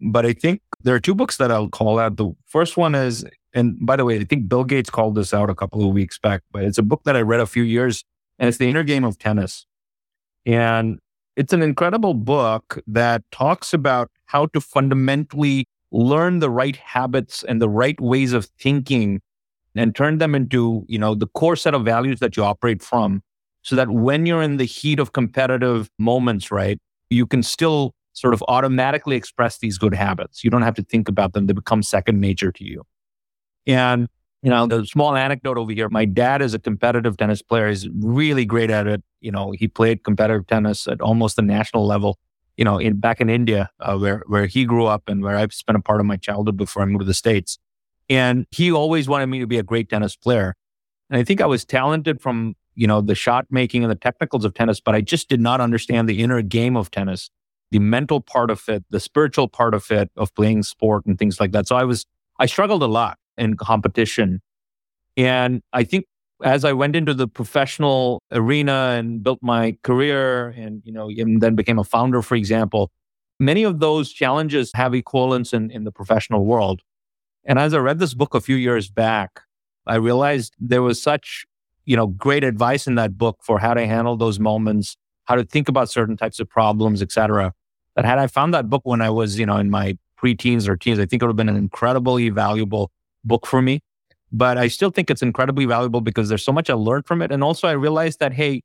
But 0.00 0.26
I 0.26 0.32
think 0.32 0.60
there 0.82 0.94
are 0.94 1.00
two 1.00 1.14
books 1.14 1.36
that 1.36 1.52
I'll 1.52 1.68
call 1.68 2.00
out. 2.00 2.16
The 2.16 2.32
first 2.46 2.76
one 2.76 2.96
is, 2.96 3.24
and 3.52 3.76
by 3.86 3.94
the 3.94 4.04
way, 4.04 4.18
I 4.18 4.24
think 4.24 4.48
Bill 4.48 4.64
Gates 4.64 4.90
called 4.90 5.14
this 5.14 5.32
out 5.32 5.50
a 5.50 5.54
couple 5.54 5.86
of 5.86 5.94
weeks 5.94 6.18
back, 6.18 6.42
but 6.50 6.64
it's 6.64 6.78
a 6.78 6.82
book 6.82 7.02
that 7.04 7.16
I 7.16 7.20
read 7.20 7.40
a 7.40 7.46
few 7.46 7.62
years 7.62 8.04
and 8.40 8.48
it's 8.48 8.58
The 8.58 8.68
Inner 8.68 8.82
Game 8.82 9.04
of 9.04 9.18
Tennis. 9.18 9.66
And 10.44 10.98
it's 11.36 11.52
an 11.52 11.62
incredible 11.62 12.14
book 12.14 12.82
that 12.88 13.22
talks 13.30 13.72
about 13.72 14.10
how 14.26 14.46
to 14.46 14.60
fundamentally 14.60 15.68
learn 15.92 16.40
the 16.40 16.50
right 16.50 16.76
habits 16.76 17.44
and 17.44 17.62
the 17.62 17.68
right 17.68 18.00
ways 18.00 18.32
of 18.32 18.46
thinking 18.58 19.20
and 19.76 19.94
turn 19.94 20.18
them 20.18 20.34
into, 20.34 20.84
you 20.88 20.98
know, 20.98 21.14
the 21.14 21.28
core 21.28 21.56
set 21.56 21.72
of 21.72 21.84
values 21.84 22.18
that 22.18 22.36
you 22.36 22.42
operate 22.42 22.82
from 22.82 23.22
so 23.64 23.74
that 23.76 23.90
when 23.90 24.26
you're 24.26 24.42
in 24.42 24.58
the 24.58 24.64
heat 24.64 25.00
of 25.00 25.12
competitive 25.12 25.90
moments, 25.98 26.50
right, 26.50 26.78
you 27.10 27.26
can 27.26 27.42
still 27.42 27.94
sort 28.12 28.34
of 28.34 28.44
automatically 28.46 29.16
express 29.16 29.58
these 29.58 29.78
good 29.78 29.94
habits. 29.94 30.44
You 30.44 30.50
don't 30.50 30.62
have 30.62 30.74
to 30.74 30.82
think 30.82 31.08
about 31.08 31.32
them. 31.32 31.46
They 31.46 31.54
become 31.54 31.82
second 31.82 32.20
nature 32.20 32.52
to 32.52 32.64
you. 32.64 32.84
And, 33.66 34.08
you 34.42 34.50
know, 34.50 34.66
the 34.66 34.84
small 34.84 35.16
anecdote 35.16 35.56
over 35.56 35.72
here, 35.72 35.88
my 35.88 36.04
dad 36.04 36.42
is 36.42 36.52
a 36.52 36.58
competitive 36.58 37.16
tennis 37.16 37.40
player. 37.40 37.68
He's 37.70 37.88
really 37.88 38.44
great 38.44 38.70
at 38.70 38.86
it. 38.86 39.02
You 39.20 39.32
know, 39.32 39.52
he 39.52 39.66
played 39.66 40.04
competitive 40.04 40.46
tennis 40.46 40.86
at 40.86 41.00
almost 41.00 41.36
the 41.36 41.42
national 41.42 41.86
level, 41.86 42.18
you 42.58 42.64
know, 42.64 42.76
in 42.78 43.00
back 43.00 43.20
in 43.20 43.30
India, 43.30 43.70
uh, 43.80 43.96
where, 43.96 44.22
where 44.26 44.44
he 44.44 44.66
grew 44.66 44.84
up 44.84 45.08
and 45.08 45.22
where 45.22 45.36
I've 45.36 45.54
spent 45.54 45.78
a 45.78 45.82
part 45.82 46.00
of 46.00 46.06
my 46.06 46.18
childhood 46.18 46.58
before 46.58 46.82
I 46.82 46.86
moved 46.86 47.00
to 47.00 47.06
the 47.06 47.14
States. 47.14 47.58
And 48.10 48.46
he 48.50 48.70
always 48.70 49.08
wanted 49.08 49.26
me 49.28 49.38
to 49.40 49.46
be 49.46 49.58
a 49.58 49.62
great 49.62 49.88
tennis 49.88 50.14
player. 50.14 50.54
And 51.08 51.18
I 51.18 51.24
think 51.24 51.40
I 51.40 51.46
was 51.46 51.64
talented 51.64 52.20
from 52.20 52.54
you 52.74 52.86
know, 52.86 53.00
the 53.00 53.14
shot 53.14 53.46
making 53.50 53.82
and 53.82 53.90
the 53.90 53.96
technicals 53.96 54.44
of 54.44 54.54
tennis, 54.54 54.80
but 54.80 54.94
I 54.94 55.00
just 55.00 55.28
did 55.28 55.40
not 55.40 55.60
understand 55.60 56.08
the 56.08 56.22
inner 56.22 56.42
game 56.42 56.76
of 56.76 56.90
tennis, 56.90 57.30
the 57.70 57.78
mental 57.78 58.20
part 58.20 58.50
of 58.50 58.68
it, 58.68 58.84
the 58.90 59.00
spiritual 59.00 59.48
part 59.48 59.74
of 59.74 59.90
it, 59.90 60.10
of 60.16 60.34
playing 60.34 60.62
sport 60.62 61.06
and 61.06 61.18
things 61.18 61.40
like 61.40 61.52
that. 61.52 61.66
So 61.66 61.76
I 61.76 61.84
was, 61.84 62.06
I 62.38 62.46
struggled 62.46 62.82
a 62.82 62.86
lot 62.86 63.18
in 63.38 63.56
competition. 63.56 64.40
And 65.16 65.62
I 65.72 65.84
think 65.84 66.06
as 66.42 66.64
I 66.64 66.72
went 66.72 66.96
into 66.96 67.14
the 67.14 67.28
professional 67.28 68.22
arena 68.32 68.96
and 68.98 69.22
built 69.22 69.38
my 69.42 69.76
career 69.82 70.48
and, 70.48 70.82
you 70.84 70.92
know, 70.92 71.08
and 71.08 71.40
then 71.40 71.54
became 71.54 71.78
a 71.78 71.84
founder, 71.84 72.22
for 72.22 72.34
example, 72.34 72.90
many 73.38 73.62
of 73.62 73.80
those 73.80 74.12
challenges 74.12 74.72
have 74.74 74.94
equivalents 74.94 75.52
in, 75.52 75.70
in 75.70 75.84
the 75.84 75.92
professional 75.92 76.44
world. 76.44 76.82
And 77.44 77.58
as 77.58 77.74
I 77.74 77.78
read 77.78 77.98
this 77.98 78.14
book 78.14 78.34
a 78.34 78.40
few 78.40 78.56
years 78.56 78.90
back, 78.90 79.42
I 79.86 79.96
realized 79.96 80.54
there 80.58 80.82
was 80.82 81.00
such 81.00 81.44
you 81.84 81.96
know, 81.96 82.06
great 82.06 82.44
advice 82.44 82.86
in 82.86 82.94
that 82.96 83.16
book 83.18 83.38
for 83.42 83.58
how 83.58 83.74
to 83.74 83.80
mm-hmm. 83.80 83.90
handle 83.90 84.16
those 84.16 84.38
moments, 84.38 84.96
how 85.24 85.34
to 85.34 85.44
think 85.44 85.68
about 85.68 85.90
certain 85.90 86.16
types 86.16 86.40
of 86.40 86.48
problems, 86.48 87.02
etc. 87.02 87.52
that 87.96 88.04
had 88.04 88.18
I 88.18 88.26
found 88.26 88.54
that 88.54 88.68
book 88.68 88.82
when 88.84 89.00
I 89.00 89.10
was, 89.10 89.38
you 89.38 89.46
know, 89.46 89.56
in 89.56 89.70
my 89.70 89.96
pre-teens 90.16 90.68
or 90.68 90.76
teens, 90.76 90.98
I 90.98 91.06
think 91.06 91.22
it 91.22 91.26
would 91.26 91.30
have 91.30 91.36
been 91.36 91.48
an 91.48 91.56
incredibly 91.56 92.30
valuable 92.30 92.90
book 93.24 93.46
for 93.46 93.60
me. 93.60 93.80
But 94.32 94.58
I 94.58 94.68
still 94.68 94.90
think 94.90 95.10
it's 95.10 95.22
incredibly 95.22 95.64
valuable 95.64 96.00
because 96.00 96.28
there's 96.28 96.44
so 96.44 96.52
much 96.52 96.68
I 96.68 96.74
learned 96.74 97.06
from 97.06 97.22
it. 97.22 97.30
And 97.30 97.44
also 97.44 97.68
I 97.68 97.72
realized 97.72 98.18
that, 98.18 98.32
hey, 98.32 98.62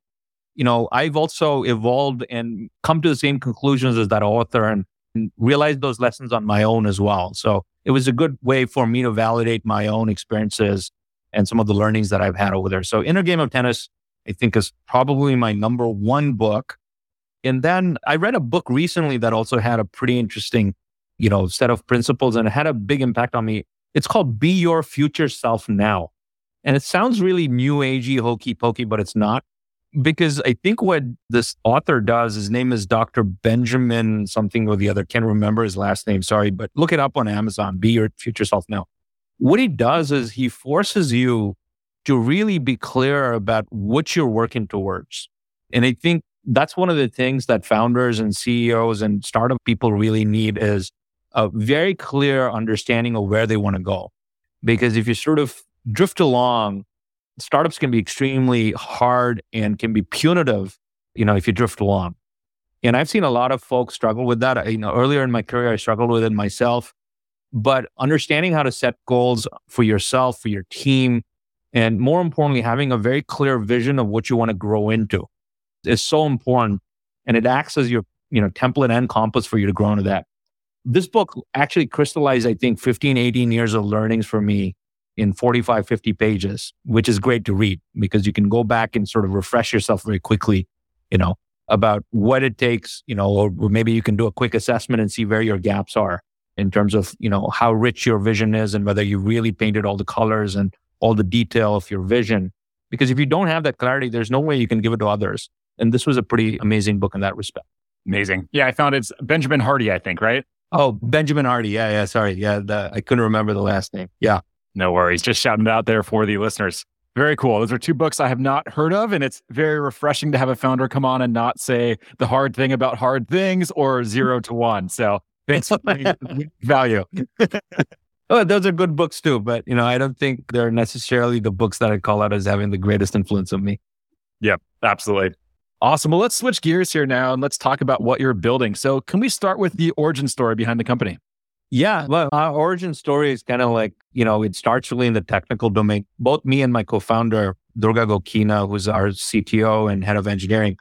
you 0.56 0.64
know, 0.64 0.88
I've 0.92 1.16
also 1.16 1.64
evolved 1.64 2.26
and 2.30 2.70
come 2.82 3.02
to 3.02 3.10
the 3.10 3.16
same 3.16 3.40
conclusions 3.40 3.98
as 3.98 4.08
that 4.08 4.24
author 4.24 4.66
and, 4.66 4.86
and 5.14 5.32
realized 5.38 5.82
those 5.82 6.00
lessons 6.00 6.34
on 6.34 6.44
my 6.44 6.64
own 6.64 6.88
as 6.88 7.00
well. 7.00 7.34
So 7.34 7.66
it 7.86 7.92
was 7.92 8.08
a 8.08 8.12
good 8.12 8.38
way 8.42 8.66
for 8.66 8.88
me 8.88 9.04
to 9.04 9.12
validate 9.12 9.66
my 9.66 9.88
own 9.88 10.10
experiences 10.10 10.92
and 11.34 11.48
some 11.48 11.60
of 11.60 11.68
the 11.68 11.74
learnings 11.74 12.10
that 12.10 12.22
I've 12.22 12.36
had 12.36 12.54
over 12.54 12.70
there. 12.70 12.84
So 12.84 13.04
Inner 13.04 13.24
Game 13.24 13.40
of 13.40 13.50
Tennis, 13.50 13.90
I 14.28 14.32
think 14.32 14.56
is 14.56 14.74
probably 14.88 15.36
my 15.36 15.54
number 15.54 15.88
one 15.88 16.34
book. 16.34 16.78
And 17.44 17.62
then 17.62 17.98
I 18.06 18.16
read 18.16 18.36
a 18.36 18.40
book 18.40 18.70
recently 18.70 19.18
that 19.18 19.34
also 19.34 19.60
had 19.60 19.80
a 19.80 19.86
pretty 19.86 20.20
interesting, 20.20 20.76
you 21.18 21.30
know, 21.30 21.48
set 21.48 21.70
of 21.70 21.86
principles 21.88 22.36
and 22.36 22.48
it 22.48 22.52
had 22.52 22.68
a 22.68 22.74
big 22.74 23.02
impact 23.02 23.36
on 23.36 23.46
me. 23.46 23.66
It's 23.94 24.08
called 24.08 24.40
Be 24.40 24.50
Your 24.50 24.84
Future 24.84 25.30
Self 25.30 25.70
Now. 25.70 26.12
And 26.64 26.76
it 26.76 26.84
sounds 26.84 27.22
really 27.22 27.48
new 27.48 27.78
agey, 27.78 28.20
hokey 28.20 28.54
pokey, 28.54 28.84
but 28.84 29.00
it's 29.00 29.16
not. 29.16 29.44
Because 30.02 30.40
I 30.42 30.54
think 30.54 30.84
what 30.84 31.04
this 31.30 31.56
author 31.64 32.00
does, 32.00 32.36
his 32.36 32.52
name 32.52 32.72
is 32.72 32.86
Dr. 32.86 33.24
Benjamin 33.24 34.28
something 34.28 34.68
or 34.68 34.76
the 34.76 34.88
other. 34.88 35.04
Can't 35.04 35.26
remember 35.26 35.64
his 35.64 35.78
last 35.78 36.06
name, 36.06 36.22
sorry, 36.22 36.52
but 36.52 36.70
look 36.76 36.92
it 36.92 37.00
up 37.00 37.18
on 37.18 37.28
Amazon. 37.28 37.78
Be 37.78 37.92
Your 37.92 38.10
Future 38.18 38.46
Self 38.46 38.66
Now. 38.70 38.86
What 39.40 39.60
he 39.60 39.68
does 39.68 40.12
is 40.12 40.34
he 40.34 40.50
forces 40.50 41.12
you 41.12 41.56
to 42.06 42.18
really 42.18 42.60
be 42.60 42.78
clear 42.78 43.34
about 43.34 43.66
what 43.70 44.16
you're 44.16 44.28
working 44.28 44.68
towards. 44.68 45.30
And 45.74 45.86
I 45.86 45.94
think 45.94 46.22
that's 46.46 46.78
one 46.78 46.90
of 46.90 46.98
the 46.98 47.08
things 47.08 47.46
that 47.48 47.66
founders 47.66 48.20
and 48.20 48.36
CEOs 48.36 49.02
and 49.02 49.24
startup 49.24 49.58
people 49.66 49.94
really 49.94 50.26
need 50.26 50.58
is 50.58 50.92
a 51.34 51.50
very 51.50 51.96
clear 51.96 52.50
understanding 52.50 53.16
of 53.16 53.28
where 53.28 53.46
they 53.46 53.58
want 53.58 53.76
to 53.76 53.82
go. 53.82 54.12
Because 54.64 54.98
if 54.98 55.08
you 55.08 55.14
sort 55.14 55.40
of 55.40 55.62
drift 55.92 56.20
along, 56.20 56.86
startups 57.38 57.78
can 57.78 57.92
be 57.92 58.00
extremely 58.00 58.72
hard 58.74 59.42
and 59.54 59.80
can 59.80 59.94
be 59.94 60.02
punitive, 60.02 60.78
you 61.16 61.24
know, 61.26 61.36
if 61.36 61.48
you 61.48 61.54
drift 61.54 61.80
along. 61.80 62.16
And 62.84 62.96
I've 62.98 63.10
seen 63.10 63.24
a 63.24 63.30
lot 63.30 63.52
of 63.52 63.62
folks 63.62 63.94
struggle 63.94 64.26
with 64.26 64.40
that. 64.40 64.58
I, 64.58 64.66
you 64.66 64.78
know, 64.78 64.94
earlier 64.94 65.24
in 65.24 65.32
my 65.32 65.42
career, 65.42 65.72
I 65.72 65.76
struggled 65.76 66.10
with 66.10 66.24
it 66.24 66.32
myself. 66.32 66.94
But 67.52 67.88
understanding 67.98 68.54
how 68.54 68.64
to 68.64 68.72
set 68.72 68.96
goals 69.08 69.48
for 69.68 69.84
yourself, 69.84 70.40
for 70.40 70.50
your 70.50 70.66
team, 70.70 71.24
and 71.74 72.00
more 72.00 72.22
importantly, 72.22 72.62
having 72.62 72.92
a 72.92 72.98
very 72.98 73.22
clear 73.22 73.60
vision 73.60 74.00
of 74.00 74.08
what 74.08 74.30
you 74.30 74.36
want 74.36 74.50
to 74.50 74.56
grow 74.56 74.90
into 74.90 75.26
is 75.86 76.02
so 76.02 76.26
important. 76.26 76.82
And 77.26 77.38
it 77.38 77.46
acts 77.46 77.78
as 77.78 77.92
your, 77.92 78.04
you 78.32 78.42
know, 78.42 78.50
template 78.50 78.92
and 78.92 79.08
compass 79.08 79.46
for 79.46 79.58
you 79.58 79.68
to 79.68 79.74
grow 79.74 79.92
into 79.92 80.04
that. 80.04 80.26
This 80.86 81.08
book 81.08 81.36
actually 81.54 81.88
crystallized, 81.88 82.48
I 82.48 82.54
think, 82.54 82.80
15, 82.80 83.18
18 83.18 83.52
years 83.52 83.74
of 83.74 83.86
learnings 83.86 84.26
for 84.26 84.42
me 84.42 84.76
in 85.18 85.34
45, 85.34 85.88
50 85.88 86.14
pages, 86.14 86.74
which 86.86 87.10
is 87.10 87.20
great 87.20 87.46
to 87.46 87.54
read 87.54 87.82
because 88.00 88.26
you 88.26 88.34
can 88.34 88.50
go 88.50 88.64
back 88.64 88.96
and 88.96 89.08
sort 89.08 89.26
of 89.26 89.32
refresh 89.32 89.74
yourself 89.74 90.04
very 90.04 90.20
quickly, 90.20 90.68
you 91.12 91.18
know, 91.18 91.36
about 91.68 92.04
what 92.12 92.42
it 92.42 92.58
takes, 92.58 93.04
you 93.06 93.14
know, 93.14 93.30
or 93.30 93.52
maybe 93.70 93.92
you 93.92 94.02
can 94.02 94.16
do 94.16 94.26
a 94.26 94.32
quick 94.32 94.54
assessment 94.54 95.02
and 95.02 95.12
see 95.12 95.26
where 95.26 95.42
your 95.42 95.58
gaps 95.58 95.96
are 95.96 96.22
in 96.60 96.72
terms 96.72 96.94
of, 96.94 97.16
you 97.20 97.30
know, 97.30 97.50
how 97.54 97.72
rich 97.72 98.06
your 98.06 98.20
vision 98.20 98.54
is 98.54 98.74
and 98.74 98.86
whether 98.86 99.02
you 99.02 99.18
really 99.18 99.52
painted 99.52 99.86
all 99.86 99.98
the 99.98 100.06
colors 100.06 100.56
and 100.56 100.74
all 101.00 101.14
the 101.14 101.24
detail 101.24 101.76
of 101.76 101.90
your 101.90 102.02
vision. 102.02 102.52
Because 102.90 103.10
if 103.10 103.20
you 103.20 103.26
don't 103.26 103.48
have 103.48 103.64
that 103.64 103.78
clarity, 103.78 104.10
there's 104.10 104.32
no 104.32 104.40
way 104.40 104.56
you 104.56 104.68
can 104.68 104.82
give 104.82 104.94
it 104.94 104.98
to 104.98 105.08
others. 105.08 105.50
And 105.78 105.94
this 105.94 106.06
was 106.06 106.18
a 106.18 106.24
pretty 106.24 106.58
amazing 106.58 107.00
book 107.00 107.16
in 107.16 107.22
that 107.22 107.36
respect. 107.36 107.66
Amazing. 108.06 108.50
Yeah, 108.52 108.68
I 108.68 108.72
found 108.72 108.96
it's 108.96 109.12
Benjamin 109.22 109.60
Hardy, 109.60 109.92
I 109.92 110.00
think, 110.00 110.22
right? 110.22 110.44
Oh, 110.72 110.92
Benjamin 110.92 111.46
Hardy. 111.46 111.70
Yeah, 111.70 111.90
yeah. 111.90 112.06
Sorry. 112.06 112.34
Yeah, 112.34 112.60
the, 112.60 112.92
I 112.94 113.02
couldn't 113.02 113.24
remember 113.24 113.54
the 113.54 113.62
last 113.62 113.94
name. 113.94 114.10
Yeah. 114.20 114.42
No 114.76 114.92
worries. 114.92 115.22
Just 115.22 115.42
shouting 115.42 115.66
it 115.66 115.72
out 115.72 115.86
there 115.86 116.04
for 116.04 116.26
the 116.26 116.38
listeners. 116.38 116.86
Very 117.16 117.36
cool. 117.36 117.60
Those 117.60 117.72
are 117.72 117.78
two 117.78 117.94
books 117.94 118.20
I 118.20 118.28
have 118.28 118.40
not 118.40 118.70
heard 118.70 118.94
of, 118.94 119.12
and 119.12 119.24
it's 119.24 119.42
very 119.50 119.80
refreshing 119.80 120.32
to 120.32 120.38
have 120.38 120.48
a 120.48 120.56
founder 120.56 120.88
come 120.88 121.04
on 121.04 121.22
and 121.22 121.34
not 121.34 121.60
say 121.60 121.98
the 122.18 122.28
hard 122.28 122.56
thing 122.56 122.72
about 122.72 122.98
hard 122.98 123.28
things 123.28 123.72
or 123.72 124.04
zero 124.04 124.40
to 124.42 124.54
one. 124.54 124.90
So 124.90 125.20
for 125.50 125.80
value. 126.62 127.04
oh, 128.30 128.44
those 128.44 128.66
are 128.66 128.72
good 128.72 128.96
books 128.96 129.22
too, 129.22 129.40
but 129.40 129.64
you 129.68 129.76
know, 129.76 129.86
I 129.86 129.98
don't 129.98 130.18
think 130.18 130.52
they're 130.52 130.72
necessarily 130.72 131.40
the 131.40 131.52
books 131.52 131.80
that 131.80 131.92
I 131.92 131.98
call 131.98 132.22
out 132.22 132.34
as 132.34 132.46
having 132.46 132.72
the 132.72 132.78
greatest 132.78 133.16
influence 133.16 133.54
on 133.54 133.64
me. 133.64 133.80
Yep, 134.42 134.62
absolutely. 134.84 135.36
Awesome. 135.82 136.12
Well, 136.12 136.20
let's 136.20 136.36
switch 136.36 136.62
gears 136.62 136.92
here 136.92 137.06
now 137.06 137.32
and 137.34 137.42
let's 137.42 137.58
talk 137.58 137.80
about 137.80 138.02
what 138.02 138.20
you're 138.20 138.34
building. 138.34 138.76
So, 138.76 139.00
can 139.02 139.20
we 139.20 139.30
start 139.30 139.60
with 139.60 139.74
the 139.74 139.92
origin 139.92 140.28
story 140.28 140.56
behind 140.56 140.80
the 140.80 140.84
company? 140.84 141.18
Yeah, 141.72 142.08
well, 142.08 142.30
our 142.32 142.52
origin 142.52 142.94
story 142.94 143.32
is 143.32 143.44
kind 143.44 143.62
of 143.62 143.70
like, 143.70 143.94
you 144.12 144.26
know, 144.26 144.42
it 144.42 144.56
starts 144.56 144.92
really 144.92 145.08
in 145.08 145.14
the 145.14 145.22
technical 145.22 145.70
domain. 145.70 146.06
Both 146.18 146.44
me 146.44 146.62
and 146.64 146.74
my 146.74 146.84
co 146.84 147.00
founder, 147.00 147.56
Durga 147.78 148.08
Gokina, 148.08 148.68
who's 148.68 148.88
our 148.88 149.10
CTO 149.10 149.92
and 149.92 150.04
head 150.04 150.18
of 150.18 150.28
engineering, 150.28 150.78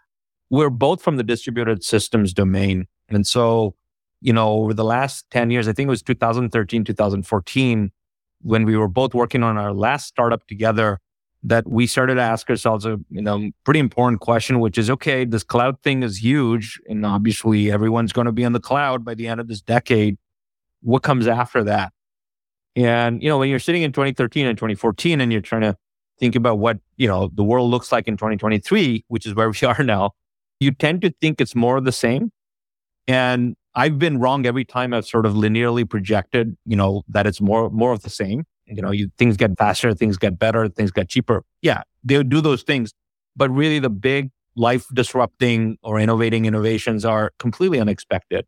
we're 0.50 0.70
both 0.70 1.02
from 1.02 1.16
the 1.16 1.22
distributed 1.22 1.84
systems 1.84 2.32
domain. 2.32 2.86
And 3.08 3.26
so, 3.26 3.74
you 4.20 4.32
know, 4.32 4.48
over 4.48 4.74
the 4.74 4.84
last 4.84 5.28
10 5.30 5.50
years, 5.50 5.68
I 5.68 5.72
think 5.72 5.86
it 5.86 5.90
was 5.90 6.02
2013, 6.02 6.84
2014, 6.84 7.92
when 8.42 8.64
we 8.64 8.76
were 8.76 8.88
both 8.88 9.14
working 9.14 9.42
on 9.42 9.56
our 9.58 9.72
last 9.72 10.06
startup 10.06 10.46
together, 10.46 10.98
that 11.42 11.68
we 11.68 11.86
started 11.86 12.16
to 12.16 12.20
ask 12.20 12.50
ourselves 12.50 12.84
a 12.84 12.98
you 13.10 13.22
know 13.22 13.50
pretty 13.64 13.80
important 13.80 14.20
question, 14.20 14.60
which 14.60 14.76
is 14.76 14.90
okay, 14.90 15.24
this 15.24 15.44
cloud 15.44 15.80
thing 15.82 16.02
is 16.02 16.22
huge, 16.22 16.80
and 16.88 17.06
obviously 17.06 17.70
everyone's 17.70 18.12
going 18.12 18.26
to 18.26 18.32
be 18.32 18.44
on 18.44 18.52
the 18.52 18.60
cloud 18.60 19.04
by 19.04 19.14
the 19.14 19.28
end 19.28 19.40
of 19.40 19.48
this 19.48 19.60
decade. 19.60 20.16
What 20.82 21.02
comes 21.02 21.26
after 21.26 21.62
that? 21.64 21.92
And 22.74 23.22
you 23.22 23.28
know, 23.28 23.38
when 23.38 23.50
you're 23.50 23.58
sitting 23.60 23.82
in 23.82 23.92
2013 23.92 24.46
and 24.46 24.58
2014, 24.58 25.20
and 25.20 25.32
you're 25.32 25.40
trying 25.40 25.62
to 25.62 25.76
think 26.18 26.34
about 26.34 26.58
what 26.58 26.78
you 26.96 27.06
know 27.06 27.30
the 27.32 27.44
world 27.44 27.70
looks 27.70 27.92
like 27.92 28.08
in 28.08 28.16
2023, 28.16 29.04
which 29.08 29.26
is 29.26 29.34
where 29.34 29.50
we 29.50 29.58
are 29.66 29.84
now, 29.84 30.12
you 30.58 30.72
tend 30.72 31.02
to 31.02 31.14
think 31.20 31.40
it's 31.40 31.54
more 31.54 31.76
of 31.76 31.84
the 31.84 31.92
same. 31.92 32.32
And 33.06 33.56
I've 33.78 33.98
been 33.98 34.18
wrong 34.18 34.44
every 34.44 34.64
time 34.64 34.92
I've 34.92 35.06
sort 35.06 35.24
of 35.24 35.34
linearly 35.34 35.88
projected, 35.88 36.56
you 36.66 36.76
know, 36.76 37.02
that 37.08 37.26
it's 37.26 37.40
more 37.40 37.70
more 37.70 37.92
of 37.92 38.02
the 38.02 38.10
same 38.10 38.44
you 38.68 38.82
know, 38.82 38.88
mm-hmm. 38.88 38.94
you, 38.94 39.10
things 39.18 39.36
get 39.36 39.56
faster, 39.56 39.94
things 39.94 40.16
get 40.16 40.38
better, 40.38 40.68
things 40.68 40.90
get 40.90 41.08
cheaper. 41.08 41.42
Yeah, 41.62 41.82
they 42.04 42.22
do 42.22 42.40
those 42.40 42.62
things. 42.62 42.92
But 43.36 43.50
really, 43.50 43.78
the 43.78 43.90
big 43.90 44.30
life 44.56 44.86
disrupting 44.92 45.78
or 45.82 45.98
innovating 45.98 46.44
innovations 46.44 47.04
are 47.04 47.32
completely 47.38 47.80
unexpected. 47.80 48.46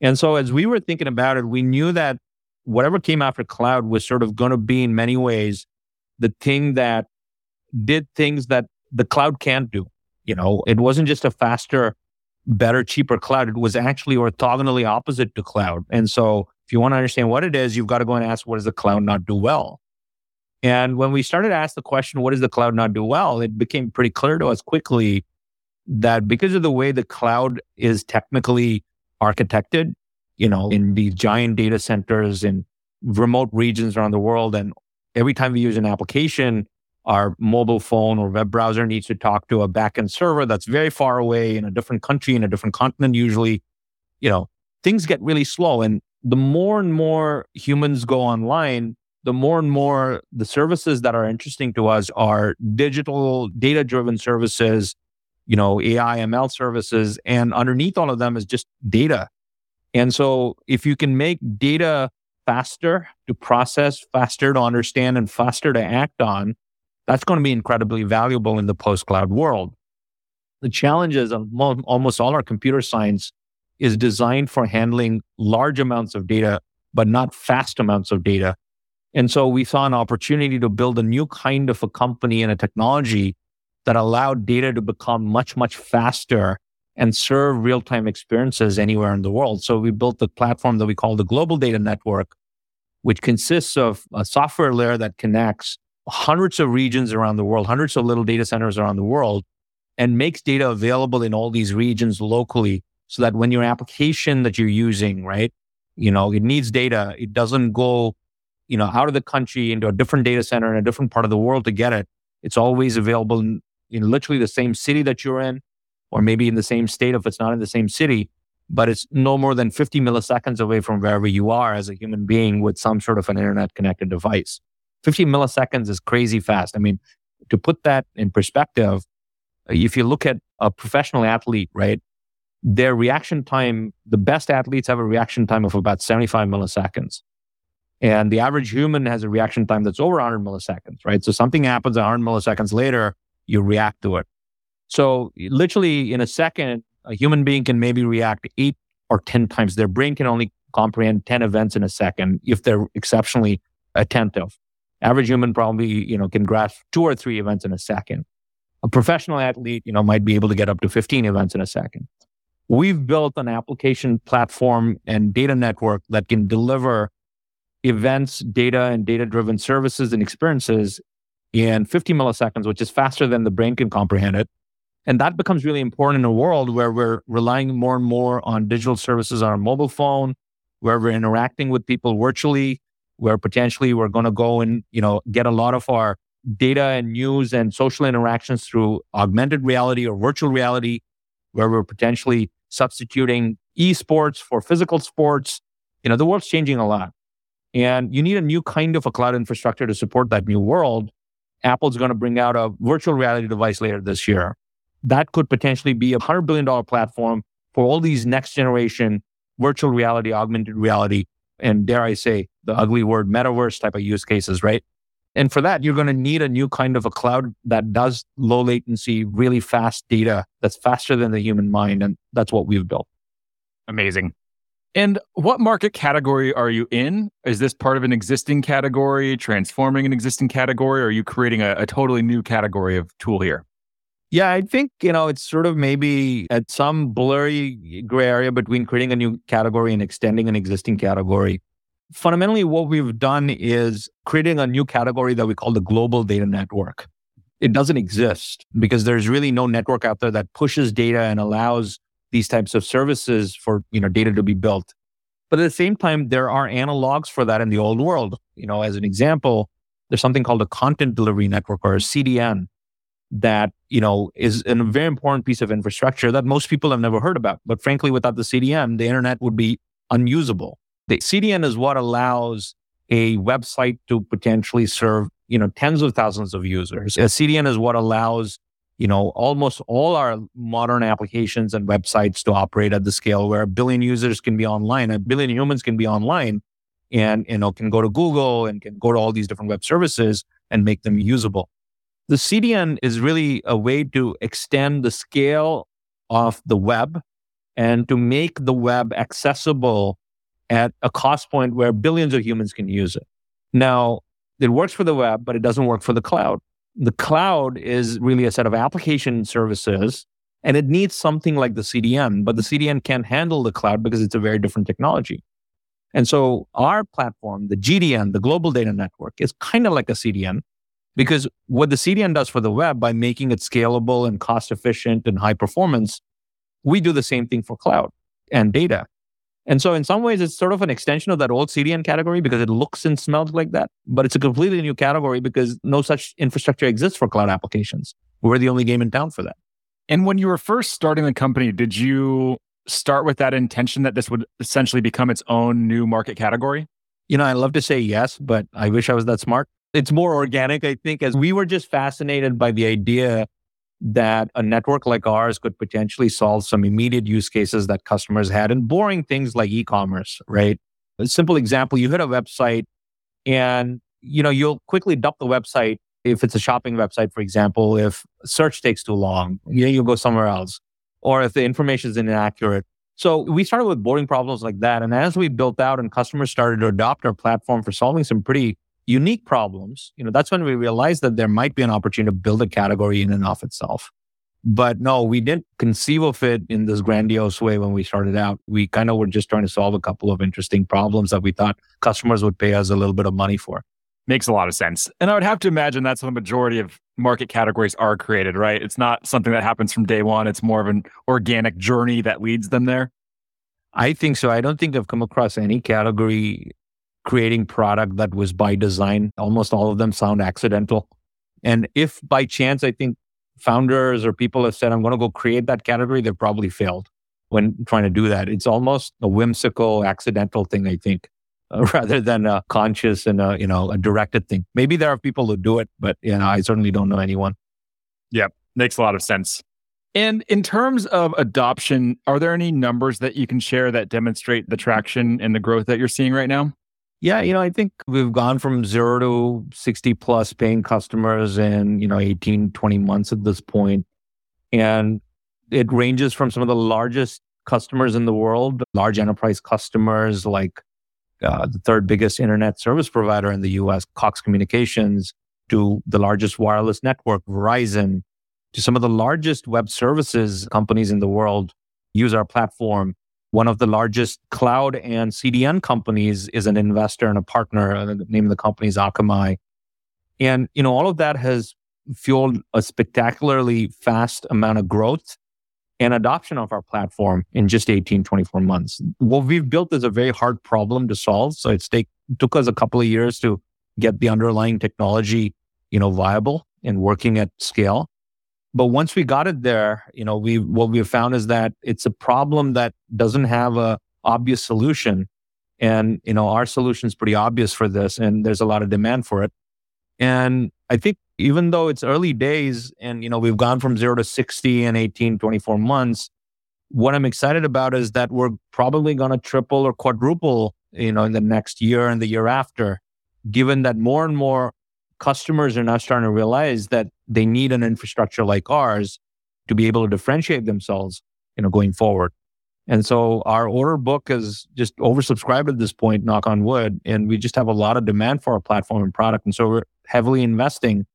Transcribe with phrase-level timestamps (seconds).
[0.00, 2.18] And so, as we were thinking about it, we knew that
[2.64, 5.66] whatever came after cloud was sort of going to be, in many ways,
[6.18, 7.06] the thing that
[7.84, 9.86] did things that the cloud can't do.
[10.24, 11.94] You know, it wasn't just a faster,
[12.46, 13.48] better, cheaper cloud.
[13.48, 15.84] It was actually orthogonally opposite to cloud.
[15.90, 18.24] And so if you want to understand what it is, you've got to go and
[18.24, 19.80] ask, what does the cloud not do well?
[20.62, 23.40] And when we started to ask the question, what does the cloud not do well?
[23.40, 25.24] It became pretty clear to us quickly
[25.86, 28.84] that because of the way the cloud is technically
[29.22, 29.94] architected,
[30.36, 32.64] you know, in these giant data centers in
[33.02, 34.72] remote regions around the world, and
[35.14, 36.66] every time we use an application,
[37.04, 40.90] our mobile phone or web browser needs to talk to a backend server that's very
[40.90, 43.62] far away in a different country, in a different continent, usually,
[44.20, 44.48] you know,
[44.82, 45.82] things get really slow.
[45.82, 51.14] And the more and more humans go online, the more and more the services that
[51.14, 54.94] are interesting to us are digital data driven services,
[55.46, 57.18] you know, AI, ML services.
[57.24, 59.28] And underneath all of them is just data.
[59.92, 62.10] And so if you can make data
[62.46, 66.56] faster to process, faster to understand, and faster to act on,
[67.10, 69.74] that's going to be incredibly valuable in the post cloud world.
[70.62, 73.32] The challenges of almost all our computer science
[73.80, 76.60] is designed for handling large amounts of data,
[76.94, 78.54] but not fast amounts of data.
[79.12, 82.52] And so we saw an opportunity to build a new kind of a company and
[82.52, 83.34] a technology
[83.86, 86.58] that allowed data to become much, much faster
[86.94, 89.64] and serve real time experiences anywhere in the world.
[89.64, 92.36] So we built the platform that we call the Global Data Network,
[93.02, 95.76] which consists of a software layer that connects
[96.10, 99.44] hundreds of regions around the world, hundreds of little data centers around the world,
[99.96, 104.56] and makes data available in all these regions locally so that when your application that
[104.58, 105.52] you're using, right,
[105.96, 108.14] you know, it needs data, it doesn't go,
[108.68, 111.24] you know, out of the country into a different data center in a different part
[111.24, 112.08] of the world to get it.
[112.42, 115.60] It's always available in, in literally the same city that you're in,
[116.10, 118.30] or maybe in the same state if it's not in the same city,
[118.70, 122.24] but it's no more than 50 milliseconds away from wherever you are as a human
[122.24, 124.60] being with some sort of an internet connected device.
[125.04, 126.76] 50 milliseconds is crazy fast.
[126.76, 126.98] I mean,
[127.48, 129.06] to put that in perspective,
[129.68, 132.00] uh, if you look at a professional athlete, right,
[132.62, 137.22] their reaction time, the best athletes have a reaction time of about 75 milliseconds.
[138.02, 141.22] And the average human has a reaction time that's over 100 milliseconds, right?
[141.22, 143.14] So something happens 100 milliseconds later,
[143.46, 144.26] you react to it.
[144.88, 148.76] So literally in a second, a human being can maybe react eight
[149.08, 149.76] or 10 times.
[149.76, 153.60] Their brain can only comprehend 10 events in a second if they're exceptionally
[153.94, 154.58] attentive.
[155.02, 158.24] Average human probably, you know, can grasp two or three events in a second.
[158.82, 161.60] A professional athlete, you know, might be able to get up to 15 events in
[161.60, 162.08] a second.
[162.68, 167.10] We've built an application platform and data network that can deliver
[167.82, 171.00] events, data, and data driven services and experiences
[171.52, 174.48] in 50 milliseconds, which is faster than the brain can comprehend it.
[175.06, 178.68] And that becomes really important in a world where we're relying more and more on
[178.68, 180.34] digital services on our mobile phone,
[180.80, 182.80] where we're interacting with people virtually,
[183.20, 186.16] where potentially we're going to go and, you know, get a lot of our
[186.56, 191.00] data and news and social interactions through augmented reality or virtual reality,
[191.52, 195.60] where we're potentially substituting esports for physical sports.
[196.02, 197.12] You know, the world's changing a lot.
[197.74, 201.10] And you need a new kind of a cloud infrastructure to support that new world.
[201.62, 204.56] Apple's going to bring out a virtual reality device later this year.
[205.02, 207.42] That could potentially be a $100 billion platform
[207.74, 209.22] for all these next generation
[209.58, 211.26] virtual reality, augmented reality,
[211.62, 214.84] and dare I say, the ugly word metaverse type of use cases, right?
[215.34, 218.24] And for that, you're going to need a new kind of a cloud that does
[218.36, 222.02] low latency, really fast data that's faster than the human mind.
[222.02, 223.06] And that's what we've built.
[223.86, 224.34] Amazing.
[224.94, 227.30] And what market category are you in?
[227.44, 231.62] Is this part of an existing category, transforming an existing category, or are you creating
[231.62, 233.64] a, a totally new category of tool here?
[234.30, 238.86] Yeah, I think, you know, it's sort of maybe at some blurry gray area between
[238.86, 241.60] creating a new category and extending an existing category
[242.12, 246.46] fundamentally what we've done is creating a new category that we call the global data
[246.46, 247.06] network.
[247.60, 251.98] It doesn't exist because there's really no network out there that pushes data and allows
[252.32, 254.94] these types of services for, you know, data to be built.
[255.50, 258.38] But at the same time, there are analogs for that in the old world.
[258.54, 259.68] You know, as an example,
[260.08, 262.66] there's something called a content delivery network or a CDN
[263.30, 267.20] that, you know, is a very important piece of infrastructure that most people have never
[267.20, 267.60] heard about.
[267.64, 269.78] But frankly, without the CDN, the internet would be
[270.10, 270.78] unusable.
[271.08, 272.74] The CDN is what allows
[273.08, 277.16] a website to potentially serve, you know, tens of thousands of users.
[277.16, 278.58] A CDN is what allows,
[278.98, 283.62] you know, almost all our modern applications and websites to operate at the scale where
[283.62, 286.62] a billion users can be online, a billion humans can be online
[287.12, 289.84] and, you know, can go to Google and can go to all these different web
[289.84, 291.68] services and make them usable.
[292.30, 295.88] The CDN is really a way to extend the scale
[296.30, 297.22] of the web
[297.76, 300.16] and to make the web accessible
[300.68, 303.26] at a cost point where billions of humans can use it.
[303.72, 304.20] Now,
[304.60, 306.60] it works for the web, but it doesn't work for the cloud.
[306.94, 310.24] The cloud is really a set of application services
[310.62, 314.22] and it needs something like the CDN, but the CDN can't handle the cloud because
[314.22, 315.42] it's a very different technology.
[316.14, 320.12] And so our platform, the GDN, the Global Data Network, is kind of like a
[320.12, 320.60] CDN
[321.16, 325.26] because what the CDN does for the web by making it scalable and cost efficient
[325.26, 326.20] and high performance,
[326.82, 328.10] we do the same thing for cloud
[328.52, 329.06] and data.
[329.66, 332.40] And so in some ways, it's sort of an extension of that old CDN category
[332.40, 333.90] because it looks and smells like that.
[334.06, 338.14] But it's a completely new category because no such infrastructure exists for cloud applications.
[338.40, 339.56] We're the only game in town for that.
[340.08, 344.14] And when you were first starting the company, did you start with that intention that
[344.14, 346.86] this would essentially become its own new market category?
[347.28, 349.68] You know, I love to say yes, but I wish I was that smart.
[349.92, 353.46] It's more organic, I think, as we were just fascinated by the idea
[354.00, 358.70] that a network like ours could potentially solve some immediate use cases that customers had
[358.70, 360.78] and boring things like e-commerce, right?
[361.18, 362.84] A simple example, you hit a website
[363.44, 367.96] and you know, you'll quickly dump the website if it's a shopping website, for example,
[367.96, 370.80] if search takes too long, you know, you'll go somewhere else.
[371.22, 372.84] Or if the information is inaccurate.
[373.16, 375.02] So we started with boring problems like that.
[375.02, 378.42] And as we built out and customers started to adopt our platform for solving some
[378.42, 378.78] pretty
[379.10, 382.40] unique problems, you know, that's when we realized that there might be an opportunity to
[382.40, 384.10] build a category in and of itself.
[384.62, 388.60] But no, we didn't conceive of it in this grandiose way when we started out.
[388.68, 391.50] We kind of were just trying to solve a couple of interesting problems that we
[391.50, 393.82] thought customers would pay us a little bit of money for.
[394.26, 395.10] Makes a lot of sense.
[395.18, 398.56] And I would have to imagine that's how the majority of market categories are created,
[398.56, 398.80] right?
[398.80, 400.46] It's not something that happens from day one.
[400.46, 403.10] It's more of an organic journey that leads them there.
[403.94, 404.50] I think so.
[404.50, 406.70] I don't think I've come across any category
[407.30, 409.30] creating product that was by design.
[409.38, 411.08] Almost all of them sound accidental.
[411.62, 413.16] And if by chance, I think
[413.56, 417.06] founders or people have said, I'm going to go create that category, they've probably failed
[417.50, 418.48] when trying to do that.
[418.48, 421.28] It's almost a whimsical, accidental thing, I think,
[421.70, 424.66] uh, rather than a conscious and a, you know, a directed thing.
[424.74, 427.54] Maybe there are people who do it, but you know, I certainly don't know anyone.
[428.32, 429.62] Yeah, Makes a lot of sense.
[430.16, 434.68] And in terms of adoption, are there any numbers that you can share that demonstrate
[434.68, 436.72] the traction and the growth that you're seeing right now?
[437.20, 442.00] Yeah, you know, I think we've gone from zero to 60 plus paying customers in,
[442.00, 444.06] you know, 18, 20 months at this point.
[444.72, 445.20] And
[445.70, 450.80] it ranges from some of the largest customers in the world, large enterprise customers like
[451.42, 455.34] uh, the third biggest internet service provider in the US, Cox Communications,
[455.68, 458.22] to the largest wireless network, Verizon,
[458.72, 461.74] to some of the largest web services companies in the world
[462.14, 463.14] use our platform
[463.50, 467.94] one of the largest cloud and CDN companies is an investor and a partner.
[467.94, 469.56] Uh, the name of the company is Akamai.
[470.38, 471.74] And, you know, all of that has
[472.14, 475.36] fueled a spectacularly fast amount of growth
[475.98, 479.00] and adoption of our platform in just 18, 24 months.
[479.18, 481.54] What we've built is a very hard problem to solve.
[481.54, 481.88] So it's
[482.38, 483.60] took us a couple of years to
[483.98, 485.54] get the underlying technology,
[485.90, 488.09] you know, viable and working at scale.
[488.72, 492.06] But once we got it there, you know, we what we found is that it's
[492.06, 495.28] a problem that doesn't have a obvious solution.
[495.80, 498.90] And, you know, our solution is pretty obvious for this and there's a lot of
[498.90, 499.52] demand for it.
[500.18, 504.14] And I think even though it's early days and, you know, we've gone from zero
[504.14, 506.30] to 60 in 18, 24 months,
[506.90, 511.24] what I'm excited about is that we're probably going to triple or quadruple, you know,
[511.24, 513.00] in the next year and the year after,
[513.50, 514.74] given that more and more
[515.20, 519.20] customers are now starting to realize that they need an infrastructure like ours
[519.68, 521.22] to be able to differentiate themselves,
[521.56, 522.32] you know, going forward.
[522.88, 527.28] And so our order book is just oversubscribed at this point, knock on wood, and
[527.28, 529.44] we just have a lot of demand for our platform and product.
[529.44, 531.06] And so we're heavily investing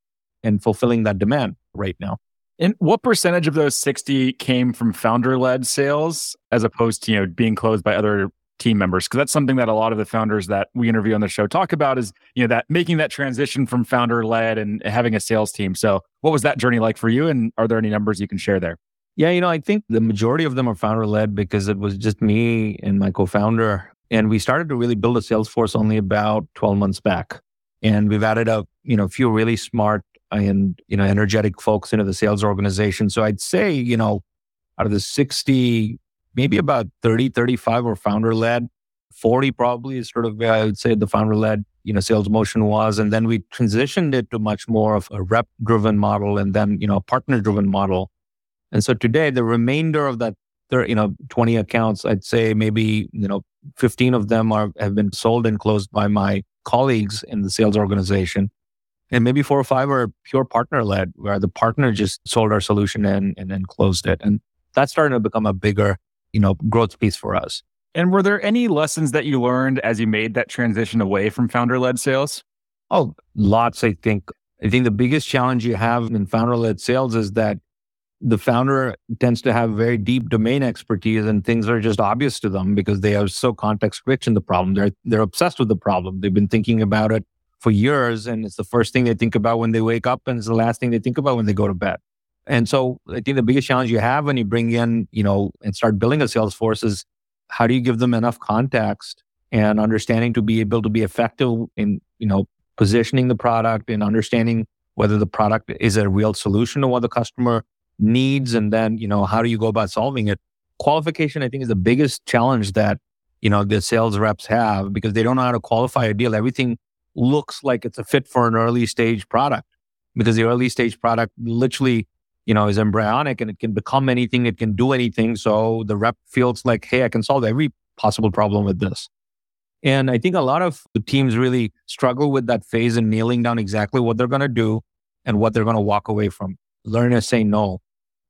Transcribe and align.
in 0.42 0.60
fulfilling 0.60 1.04
that 1.04 1.20
demand 1.20 1.58
right 1.74 1.98
now. 2.00 2.18
And 2.58 2.76
what 2.80 3.04
percentage 3.04 3.48
of 3.48 3.56
those 3.56 3.76
60 3.76 4.34
came 4.34 4.72
from 4.72 4.94
founder 4.94 5.38
led 5.38 5.68
sales 5.68 6.38
as 6.52 6.64
opposed 6.64 7.04
to, 7.04 7.12
you 7.12 7.20
know, 7.20 7.26
being 7.26 7.56
closed 7.56 7.84
by 7.84 7.96
other 7.96 8.30
team 8.60 8.78
members 8.78 9.06
because 9.06 9.18
that's 9.18 9.32
something 9.32 9.56
that 9.58 9.68
a 9.68 9.74
lot 9.74 9.92
of 9.92 9.98
the 9.98 10.06
founders 10.06 10.48
that 10.48 10.70
we 10.74 10.88
interview 10.88 11.14
on 11.14 11.22
the 11.22 11.28
show 11.28 11.48
talk 11.48 11.74
about 11.74 11.98
is 11.98 12.14
you 12.36 12.44
know 12.44 12.48
that 12.48 12.66
making 12.70 12.98
that 12.98 13.12
transition 13.12 13.66
from 13.66 13.84
founder 13.84 14.26
led 14.26 14.58
and 14.58 14.82
having 14.86 15.16
a 15.16 15.20
sales 15.20 15.52
team. 15.52 15.76
So 15.76 16.02
what 16.22 16.32
was 16.32 16.42
that 16.44 16.58
journey 16.58 16.80
like 16.80 16.98
for 16.98 17.10
you 17.10 17.28
and 17.28 17.52
are 17.58 17.68
there 17.68 17.78
any 17.78 17.90
numbers 17.90 18.20
you 18.20 18.28
can 18.28 18.38
share 18.38 18.60
there? 18.60 18.78
Yeah 19.18 19.30
you 19.30 19.40
know 19.40 19.50
i 19.50 19.60
think 19.60 19.86
the 19.88 20.02
majority 20.02 20.44
of 20.44 20.56
them 20.56 20.68
are 20.68 20.76
founder 20.76 21.08
led 21.08 21.36
because 21.36 21.70
it 21.70 21.78
was 21.78 21.98
just 21.98 22.22
me 22.22 22.78
and 22.84 23.00
my 23.00 23.12
co-founder 23.12 23.90
and 24.12 24.30
we 24.30 24.40
started 24.40 24.70
to 24.70 24.76
really 24.76 24.96
build 24.96 25.18
a 25.18 25.22
sales 25.22 25.48
force 25.48 25.76
only 25.76 25.98
about 25.98 26.48
12 26.56 26.78
months 26.78 27.00
back. 27.00 27.42
And 27.82 28.10
we've 28.10 28.24
added 28.24 28.48
a 28.48 28.66
you 28.84 28.96
know 28.96 29.06
a 29.06 29.10
few 29.10 29.30
really 29.30 29.56
smart 29.56 30.04
and 30.32 30.80
you 30.88 30.98
know 30.98 31.04
energetic 31.04 31.62
folks 31.62 31.94
into 31.94 32.06
the 32.06 32.14
sales 32.14 32.44
organization. 32.44 33.10
So 33.10 33.24
i'd 33.24 33.42
say 33.42 33.72
you 33.72 33.98
know 33.98 34.22
out 34.80 34.86
of 34.86 34.92
the 34.92 35.00
60 35.00 36.00
maybe 36.36 36.58
about 36.58 36.88
30, 37.02 37.30
35 37.30 37.84
were 37.84 37.96
founder 37.96 38.36
led. 38.36 38.68
40 39.14 39.52
probably 39.52 39.98
is 39.98 40.10
sort 40.10 40.26
of 40.26 40.36
where 40.36 40.54
I 40.54 40.66
would 40.66 40.78
say 40.78 40.94
the 40.94 41.08
founder 41.08 41.36
led, 41.36 41.64
you 41.84 41.94
know, 41.94 42.02
sales 42.02 42.30
motion 42.30 42.66
was. 42.66 43.00
And 43.00 43.14
then 43.14 43.28
we 43.28 43.40
transitioned 43.40 44.14
it 44.14 44.30
to 44.32 44.40
much 44.40 44.68
more 44.68 44.96
of 44.96 45.08
a 45.12 45.24
rep 45.24 45.48
driven 45.64 45.98
model 45.98 46.38
and 46.38 46.54
then, 46.54 46.78
you 46.82 46.88
know, 46.88 46.98
a 46.98 47.02
partner 47.02 47.40
driven 47.40 47.70
model. 47.70 48.12
And 48.72 48.84
so 48.84 48.94
today, 48.94 49.30
the 49.30 49.44
remainder 49.44 50.06
of 50.06 50.20
that, 50.20 50.36
you 50.72 50.96
know, 50.96 51.16
20 51.30 51.56
accounts, 51.56 52.04
I'd 52.04 52.26
say 52.26 52.54
maybe, 52.54 53.08
you 53.14 53.28
know, 53.28 53.42
15 53.78 54.14
of 54.14 54.28
them 54.28 54.52
are, 54.52 54.72
have 54.80 54.96
been 54.96 55.14
sold 55.14 55.48
and 55.48 55.58
closed 55.58 55.92
by 55.92 56.08
my 56.08 56.44
colleagues 56.66 57.24
in 57.24 57.42
the 57.42 57.50
sales 57.50 57.78
organization. 57.78 58.52
And 59.12 59.24
maybe 59.24 59.44
four 59.44 59.60
or 59.60 59.64
five 59.64 59.90
are 59.90 60.10
pure 60.24 60.44
partner 60.44 60.84
led, 60.84 61.14
where 61.16 61.40
the 61.40 61.48
partner 61.48 61.92
just 61.92 62.20
sold 62.28 62.52
our 62.52 62.60
solution 62.60 63.06
and, 63.06 63.36
and 63.38 63.50
then 63.50 63.64
closed 63.64 64.08
it. 64.08 64.20
And 64.24 64.42
that's 64.74 64.92
starting 64.92 65.14
to 65.14 65.20
become 65.20 65.46
a 65.46 65.54
bigger 65.54 65.98
you 66.36 66.42
know, 66.42 66.56
growth 66.70 67.00
piece 67.00 67.16
for 67.16 67.34
us. 67.34 67.64
And 67.96 68.12
were 68.12 68.22
there 68.22 68.44
any 68.46 68.68
lessons 68.68 69.14
that 69.14 69.26
you 69.26 69.42
learned 69.42 69.80
as 69.80 70.02
you 70.02 70.06
made 70.06 70.34
that 70.34 70.50
transition 70.50 71.00
away 71.00 71.30
from 71.30 71.48
founder 71.48 71.80
led 71.80 71.98
sales? 71.98 72.44
Oh, 72.92 73.16
lots, 73.36 73.84
I 73.86 73.94
think. 73.94 74.30
I 74.62 74.70
think 74.70 74.84
the 74.84 74.92
biggest 74.92 75.28
challenge 75.28 75.66
you 75.66 75.76
have 75.76 76.08
in 76.08 76.26
founder 76.26 76.58
led 76.58 76.82
sales 76.82 77.16
is 77.16 77.32
that 77.34 77.58
the 78.20 78.38
founder 78.38 78.96
tends 79.20 79.42
to 79.44 79.54
have 79.54 79.72
very 79.72 79.98
deep 79.98 80.30
domain 80.30 80.62
expertise 80.62 81.26
and 81.26 81.46
things 81.46 81.70
are 81.70 81.80
just 81.80 82.02
obvious 82.02 82.40
to 82.42 82.50
them 82.50 82.76
because 82.76 83.00
they 83.00 83.16
are 83.16 83.28
so 83.28 83.54
context 83.54 84.02
rich 84.06 84.28
in 84.28 84.34
the 84.34 84.42
problem. 84.42 84.74
They're 84.74 84.92
they're 85.06 85.22
obsessed 85.22 85.60
with 85.60 85.70
the 85.70 85.76
problem. 85.76 86.20
They've 86.20 86.34
been 86.34 86.48
thinking 86.50 86.82
about 86.82 87.12
it 87.12 87.26
for 87.60 87.72
years 87.72 88.28
and 88.28 88.46
it's 88.46 88.56
the 88.56 88.64
first 88.64 88.92
thing 88.92 89.06
they 89.06 89.14
think 89.14 89.36
about 89.36 89.60
when 89.60 89.72
they 89.72 89.82
wake 89.82 90.08
up 90.08 90.22
and 90.28 90.38
it's 90.38 90.48
the 90.48 90.56
last 90.56 90.80
thing 90.80 90.92
they 90.92 91.00
think 91.00 91.18
about 91.18 91.38
when 91.38 91.46
they 91.46 91.54
go 91.54 91.68
to 91.68 91.74
bed. 91.74 91.98
And 92.48 92.70
so 92.70 93.00
I 93.10 93.22
think 93.22 93.36
the 93.36 93.44
biggest 93.44 93.68
challenge 93.68 93.90
you 93.92 94.00
have 94.00 94.26
when 94.26 94.38
you 94.38 94.46
bring 94.46 94.72
in, 94.72 95.08
you 95.12 95.24
know, 95.24 95.52
and 95.64 95.76
start 95.76 95.98
building 95.98 96.22
a 96.22 96.28
sales 96.28 96.54
force 96.54 96.84
is 96.84 97.06
how 97.50 97.68
do 97.68 97.74
you 97.74 97.82
give 97.82 98.00
them 98.00 98.14
enough 98.14 98.40
context 98.40 99.24
and 99.52 99.80
understanding 99.80 100.34
to 100.34 100.42
be 100.42 100.60
able 100.60 100.82
to 100.82 100.90
be 100.90 101.02
effective 101.02 101.50
in, 101.76 102.02
you 102.20 102.28
know, 102.28 102.48
positioning 102.78 103.28
the 103.30 103.36
product 103.36 103.90
and 103.90 104.04
understanding 104.04 104.68
whether 104.96 105.18
the 105.18 105.28
product 105.28 105.72
is 105.80 105.98
a 105.98 106.10
real 106.10 106.34
solution 106.34 106.82
to 106.82 106.88
what 106.88 107.02
the 107.02 107.10
customer 107.10 107.64
needs 108.00 108.54
and 108.54 108.72
then, 108.72 108.98
you 108.98 109.08
know, 109.08 109.26
how 109.26 109.42
do 109.42 109.50
you 109.50 109.58
go 109.58 109.68
about 109.68 109.90
solving 109.90 110.28
it? 110.28 110.40
Qualification, 110.80 111.42
I 111.42 111.50
think, 111.50 111.64
is 111.64 111.70
the 111.70 111.76
biggest 111.76 112.26
challenge 112.26 112.74
that, 112.74 113.00
you 113.42 113.50
know, 113.50 113.64
the 113.64 113.82
sales 113.82 114.18
reps 114.18 114.46
have 114.48 114.94
because 114.94 115.14
they 115.14 115.24
don't 115.24 115.36
know 115.36 115.44
how 115.44 115.52
to 115.52 115.60
qualify 115.60 116.06
a 116.06 116.14
deal. 116.14 116.36
Everything 116.36 116.78
looks 117.16 117.64
like 117.64 117.86
it's 117.86 117.98
a 117.98 118.04
fit 118.04 118.28
for 118.28 118.48
an 118.48 118.56
early 118.56 118.86
stage 118.86 119.28
product 119.30 119.68
because 120.16 120.36
the 120.36 120.44
early 120.44 120.70
stage 120.70 121.00
product 121.00 121.32
literally 121.38 122.08
you 122.46 122.54
know, 122.54 122.68
is 122.68 122.78
embryonic 122.78 123.42
and 123.42 123.50
it 123.50 123.60
can 123.60 123.74
become 123.74 124.10
anything, 124.10 124.46
it 124.46 124.58
can 124.58 124.76
do 124.76 124.94
anything. 124.94 125.36
So 125.36 125.84
the 125.86 125.98
rep 125.98 126.18
feels 126.28 126.64
like, 126.66 126.86
hey, 126.86 127.04
I 127.04 127.10
can 127.10 127.24
solve 127.24 127.44
every 127.44 127.74
possible 127.98 128.32
problem 128.32 128.66
with 128.66 128.80
this. 128.80 129.10
And 129.84 130.10
I 130.10 130.18
think 130.18 130.36
a 130.36 130.42
lot 130.42 130.62
of 130.62 130.84
the 130.94 131.00
teams 131.00 131.38
really 131.38 131.72
struggle 131.86 132.32
with 132.32 132.48
that 132.48 132.66
phase 132.66 132.98
and 132.98 133.10
nailing 133.10 133.44
down 133.44 133.60
exactly 133.60 134.02
what 134.02 134.18
they're 134.18 134.28
going 134.28 134.42
to 134.42 134.48
do 134.48 134.82
and 135.26 135.40
what 135.40 135.54
they're 135.54 135.64
going 135.64 135.76
to 135.76 135.82
walk 135.82 136.08
away 136.08 136.30
from. 136.30 136.58
Learn 136.86 137.12
to 137.12 137.22
say 137.22 137.44
no 137.44 137.82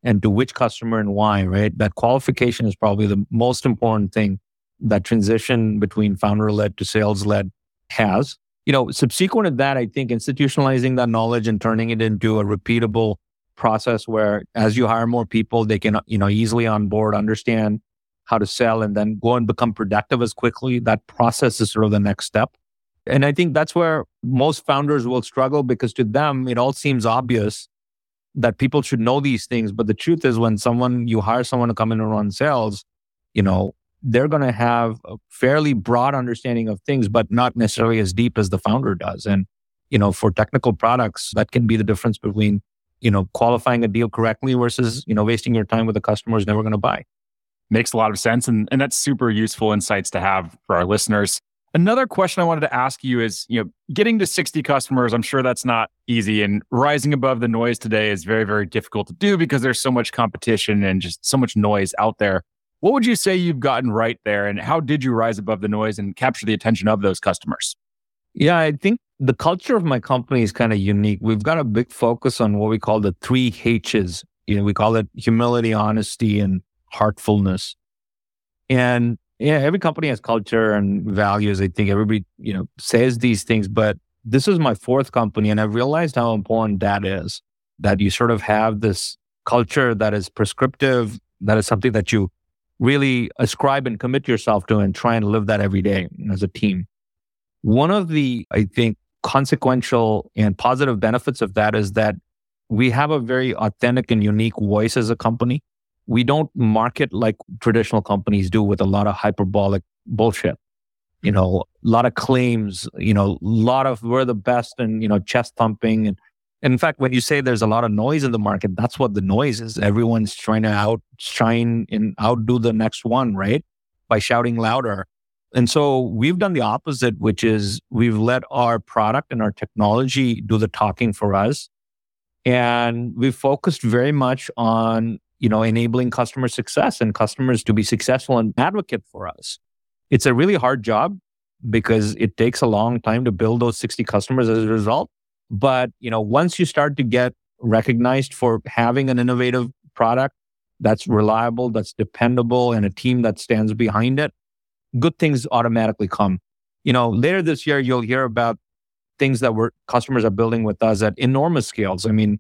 and 0.04 0.22
to 0.22 0.30
which 0.30 0.54
customer 0.54 1.00
and 1.00 1.14
why, 1.14 1.46
right? 1.46 1.78
That 1.78 1.96
qualification 1.96 2.68
is 2.68 2.76
probably 2.76 3.08
the 3.08 3.26
most 3.32 3.66
important 3.66 4.14
thing 4.14 4.40
that 4.80 5.04
transition 5.04 5.80
between 5.80 6.16
founder 6.16 6.52
led 6.52 6.78
to 6.78 6.86
sales 6.86 7.26
led 7.26 7.52
has. 7.90 8.38
You 8.66 8.74
know, 8.74 8.92
subsequent 8.92 9.46
to 9.46 9.52
that, 9.52 9.78
I 9.78 9.86
think 9.86 10.12
institutionalizing 10.12 10.96
that 10.98 11.10
knowledge 11.10 11.48
and 11.48 11.62
turning 11.62 11.90
it 11.90 12.02
into 12.02 12.40
a 12.40 12.44
repeatable 12.44 13.16
process 13.56 14.08
where 14.08 14.44
as 14.56 14.78
you 14.78 14.88
hire 14.88 15.08
more 15.08 15.26
people, 15.26 15.66
they 15.66 15.80
can, 15.80 16.00
you 16.06 16.18
know, 16.18 16.30
easily 16.30 16.68
onboard, 16.68 17.16
understand 17.16 17.82
how 18.26 18.38
to 18.38 18.46
sell 18.46 18.82
and 18.82 18.96
then 18.96 19.20
go 19.22 19.36
and 19.36 19.48
become 19.48 19.74
productive 19.74 20.22
as 20.22 20.34
quickly. 20.34 20.80
That 20.80 21.06
process 21.08 21.62
is 21.62 21.72
sort 21.72 21.86
of 21.86 21.92
the 21.92 22.00
next 22.00 22.26
step. 22.26 22.56
And 23.08 23.24
I 23.24 23.32
think 23.32 23.54
that's 23.54 23.76
where 23.76 24.06
most 24.24 24.66
founders 24.66 25.06
will 25.06 25.22
struggle 25.22 25.62
because 25.62 25.94
to 25.94 26.04
them, 26.04 26.48
it 26.48 26.58
all 26.58 26.74
seems 26.74 27.06
obvious 27.06 27.70
that 28.34 28.58
people 28.58 28.82
should 28.82 29.00
know 29.00 29.20
these 29.20 29.46
things. 29.46 29.72
But 29.72 29.88
the 29.88 29.94
truth 29.94 30.26
is, 30.26 30.40
when 30.40 30.58
someone, 30.58 31.08
you 31.08 31.22
hire 31.22 31.44
someone 31.44 31.70
to 31.70 31.76
come 31.76 31.92
in 31.92 32.02
and 32.02 32.10
run 32.10 32.32
sales, 32.32 32.84
you 33.34 33.44
know, 33.44 33.76
they're 34.02 34.28
going 34.28 34.42
to 34.42 34.52
have 34.52 35.00
a 35.06 35.18
fairly 35.30 35.74
broad 35.74 36.16
understanding 36.16 36.68
of 36.68 36.82
things, 36.82 37.08
but 37.08 37.32
not 37.32 37.56
necessarily 37.56 38.00
as 38.00 38.12
deep 38.12 38.38
as 38.38 38.50
the 38.50 38.60
founder 38.60 38.96
does. 38.96 39.26
And, 39.26 39.46
you 39.90 39.98
know, 39.98 40.12
for 40.12 40.32
technical 40.32 40.74
products, 40.74 41.32
that 41.36 41.52
can 41.52 41.68
be 41.68 41.78
the 41.78 41.84
difference 41.84 42.18
between, 42.18 42.62
you 43.02 43.12
know, 43.12 43.30
qualifying 43.34 43.84
a 43.84 43.88
deal 43.88 44.10
correctly 44.10 44.54
versus, 44.54 45.04
you 45.08 45.14
know, 45.14 45.24
wasting 45.24 45.54
your 45.54 45.66
time 45.66 45.86
with 45.86 45.98
a 45.98 46.02
customer 46.02 46.38
who's 46.38 46.48
never 46.48 46.62
going 46.62 46.72
to 46.72 46.78
buy. 46.78 47.04
Makes 47.70 47.94
a 47.94 47.98
lot 47.98 48.12
of 48.12 48.20
sense. 48.20 48.48
And, 48.48 48.68
and 48.72 48.80
that's 48.80 48.96
super 48.96 49.30
useful 49.30 49.72
insights 49.72 50.10
to 50.12 50.20
have 50.20 50.58
for 50.68 50.76
our 50.76 50.86
listeners. 50.86 51.42
Another 51.74 52.08
question 52.08 52.42
I 52.42 52.46
wanted 52.46 52.62
to 52.62 52.74
ask 52.74 53.04
you 53.04 53.20
is, 53.20 53.46
you 53.50 53.62
know, 53.62 53.70
getting 53.94 54.18
to 54.20 54.26
60 54.26 54.64
customers, 54.64 55.14
I'm 55.14 55.22
sure 55.22 55.44
that's 55.44 55.66
not 55.66 55.90
easy 56.08 56.42
and 56.42 56.64
rising 56.72 57.12
above 57.12 57.42
the 57.42 57.50
noise 57.50 57.78
today 57.78 58.12
is 58.12 58.24
very 58.24 58.46
very 58.46 58.66
difficult 58.66 59.08
to 59.08 59.14
do 59.14 59.38
because 59.38 59.62
there's 59.62 59.82
so 59.82 59.92
much 59.92 60.14
competition 60.14 60.84
and 60.84 61.02
just 61.02 61.26
so 61.26 61.38
much 61.38 61.58
noise 61.58 61.94
out 62.00 62.18
there. 62.18 62.44
What 62.80 62.94
would 62.94 63.06
you 63.06 63.18
say 63.18 63.36
you've 63.36 63.60
gotten 63.60 63.92
right 63.92 64.18
there 64.24 64.48
and 64.48 64.58
how 64.58 64.80
did 64.80 65.04
you 65.04 65.12
rise 65.12 65.38
above 65.38 65.60
the 65.60 65.68
noise 65.68 66.00
and 66.00 66.16
capture 66.16 66.46
the 66.46 66.54
attention 66.54 66.88
of 66.88 67.02
those 67.02 67.20
customers? 67.20 67.76
Yeah, 68.34 68.58
I 68.58 68.72
think 68.72 69.00
the 69.20 69.34
culture 69.34 69.76
of 69.76 69.84
my 69.84 70.00
company 70.00 70.42
is 70.42 70.52
kind 70.52 70.74
of 70.74 70.80
unique. 70.80 71.20
We've 71.22 71.44
got 71.44 71.58
a 71.58 71.64
big 71.64 71.92
focus 71.92 72.42
on 72.42 72.58
what 72.58 72.70
we 72.70 72.80
call 72.80 73.00
the 73.00 73.16
three 73.22 73.54
H's. 73.64 74.24
You 74.48 74.58
know, 74.58 74.64
we 74.64 74.74
call 74.74 74.96
it 74.96 75.08
humility, 75.16 75.74
honesty, 75.74 76.40
and 76.40 76.62
heartfulness. 76.92 77.76
And 78.70 79.18
yeah, 79.40 79.58
every 79.60 79.80
company 79.80 80.10
has 80.10 80.20
culture 80.20 80.74
and 80.74 81.10
values. 81.10 81.62
I 81.62 81.68
think 81.68 81.90
everybody, 81.90 82.26
you 82.38 82.54
know, 82.54 82.68
says 82.78 83.20
these 83.20 83.44
things, 83.44 83.68
but 83.68 83.98
this 84.24 84.48
is 84.48 84.60
my 84.60 84.74
fourth 84.74 85.12
company 85.12 85.50
and 85.50 85.62
I've 85.62 85.76
realized 85.76 86.16
how 86.16 86.34
important 86.34 86.80
that 86.82 87.06
is. 87.06 87.42
That 87.80 88.00
you 88.00 88.10
sort 88.10 88.32
of 88.32 88.42
have 88.42 88.80
this 88.80 89.18
culture 89.46 89.94
that 89.94 90.14
is 90.14 90.30
prescriptive, 90.30 91.20
that 91.42 91.58
is 91.58 91.68
something 91.68 91.92
that 91.92 92.12
you 92.14 92.32
really 92.80 93.30
ascribe 93.38 93.86
and 93.86 94.00
commit 94.00 94.28
yourself 94.28 94.66
to 94.68 94.80
and 94.80 94.96
try 94.96 95.16
and 95.16 95.26
live 95.26 95.48
that 95.48 95.60
every 95.60 95.82
day 95.82 96.08
as 96.32 96.42
a 96.42 96.48
team. 96.48 96.88
One 97.62 97.92
of 97.92 98.08
the, 98.08 98.48
I 98.52 98.64
think, 98.64 98.98
consequential 99.26 100.32
and 100.36 100.58
positive 100.58 101.00
benefits 101.00 101.42
of 101.42 101.56
that 101.56 101.76
is 101.76 101.94
that 101.94 102.16
we 102.70 102.90
have 102.92 103.12
a 103.12 103.20
very 103.20 103.54
authentic 103.56 104.12
and 104.12 104.24
unique 104.24 104.58
voice 104.58 104.96
as 104.98 105.10
a 105.10 105.16
company 105.16 105.62
we 106.08 106.24
don't 106.24 106.50
market 106.56 107.14
like 107.14 107.36
traditional 107.60 108.02
companies 108.02 108.50
do 108.50 108.62
with 108.62 108.82
a 108.82 108.86
lot 108.86 109.08
of 109.08 109.16
hyperbolic 109.16 109.84
bullshit. 110.06 110.56
You 111.22 111.32
mm-hmm. 111.32 111.36
know, 111.36 111.64
a 111.84 111.88
lot 111.88 112.06
of 112.06 112.14
claims, 112.16 112.88
you 112.98 113.14
know, 113.14 113.34
a 113.34 113.38
lot 113.42 113.88
of 113.88 114.04
we're 114.04 114.26
the 114.26 114.36
best 114.36 114.76
and, 114.78 115.02
you 115.02 115.10
know, 115.10 115.20
chest 115.20 115.54
thumping. 115.58 116.08
And, 116.08 116.20
and 116.62 116.74
in 116.74 116.78
fact, 116.78 117.00
when 117.00 117.14
you 117.14 117.22
say 117.22 117.42
there's 117.42 117.62
a 117.62 117.68
lot 117.68 117.84
of 117.84 117.92
noise 117.92 118.24
in 118.24 118.32
the 118.32 118.40
market, 118.40 118.76
that's 118.76 119.00
what 119.00 119.14
the 119.14 119.22
noise 119.22 119.62
is. 119.62 119.78
Everyone's 119.78 120.36
trying 120.36 120.64
to 120.64 120.70
outshine 120.70 121.88
and 121.90 122.16
outdo 122.22 122.60
the 122.60 122.74
next 122.74 123.06
one, 123.06 123.36
right? 123.36 123.66
By 124.08 124.20
shouting 124.20 124.58
louder. 124.58 125.08
And 125.56 125.70
so 125.70 126.02
we've 126.02 126.38
done 126.38 126.54
the 126.54 126.62
opposite, 126.62 127.18
which 127.18 127.44
is 127.44 127.80
we've 127.90 128.18
let 128.18 128.44
our 128.52 128.78
product 128.78 129.32
and 129.32 129.42
our 129.42 129.52
technology 129.52 130.42
do 130.42 130.58
the 130.58 130.68
talking 130.68 131.14
for 131.14 131.34
us. 131.34 131.70
And 132.46 133.16
we've 133.16 133.34
focused 133.34 133.82
very 133.82 134.12
much 134.12 134.52
on 134.58 135.20
you 135.40 135.50
know, 135.50 135.64
enabling 135.64 136.12
customer 136.12 136.48
success 136.48 137.02
and 137.02 137.14
customers 137.14 137.64
to 137.64 137.74
be 137.74 137.84
successful 137.84 138.38
and 138.38 138.54
advocate 138.58 139.04
for 139.12 139.28
us. 139.28 139.60
It's 140.10 140.26
a 140.26 140.34
really 140.34 140.56
hard 140.56 140.84
job 140.84 141.20
because 141.70 142.16
it 142.16 142.38
takes 142.38 142.62
a 142.62 142.68
long 142.68 143.02
time 143.02 143.26
to 143.26 143.32
build 143.32 143.60
those 143.60 143.78
60 143.78 144.04
customers 144.06 144.50
as 144.50 144.64
a 144.64 144.68
result. 144.68 145.10
But, 145.50 145.92
you 146.00 146.10
know, 146.10 146.22
once 146.22 146.58
you 146.58 146.66
start 146.66 146.98
to 146.98 147.04
get 147.04 147.34
recognized 147.60 148.34
for 148.34 148.62
having 148.66 149.10
an 149.10 149.20
innovative 149.20 149.70
product 149.94 150.36
that's 150.80 151.08
reliable, 151.08 151.70
that's 151.70 151.94
dependable, 151.94 152.74
and 152.74 152.86
a 152.86 152.90
team 152.90 153.22
that 153.22 153.40
stands 153.40 153.74
behind 153.74 154.20
it, 154.20 154.34
good 155.00 155.18
things 155.20 155.48
automatically 155.52 156.08
come. 156.08 156.40
You 156.84 156.94
know, 156.94 157.10
later 157.10 157.42
this 157.42 157.66
year, 157.66 157.80
you'll 157.80 158.02
hear 158.02 158.24
about 158.24 158.58
things 159.18 159.40
that 159.40 159.56
we're 159.56 159.72
customers 159.88 160.26
are 160.26 160.30
building 160.30 160.64
with 160.64 160.84
us 160.84 161.02
at 161.02 161.18
enormous 161.18 161.68
scales. 161.68 162.06
I 162.06 162.12
mean, 162.12 162.40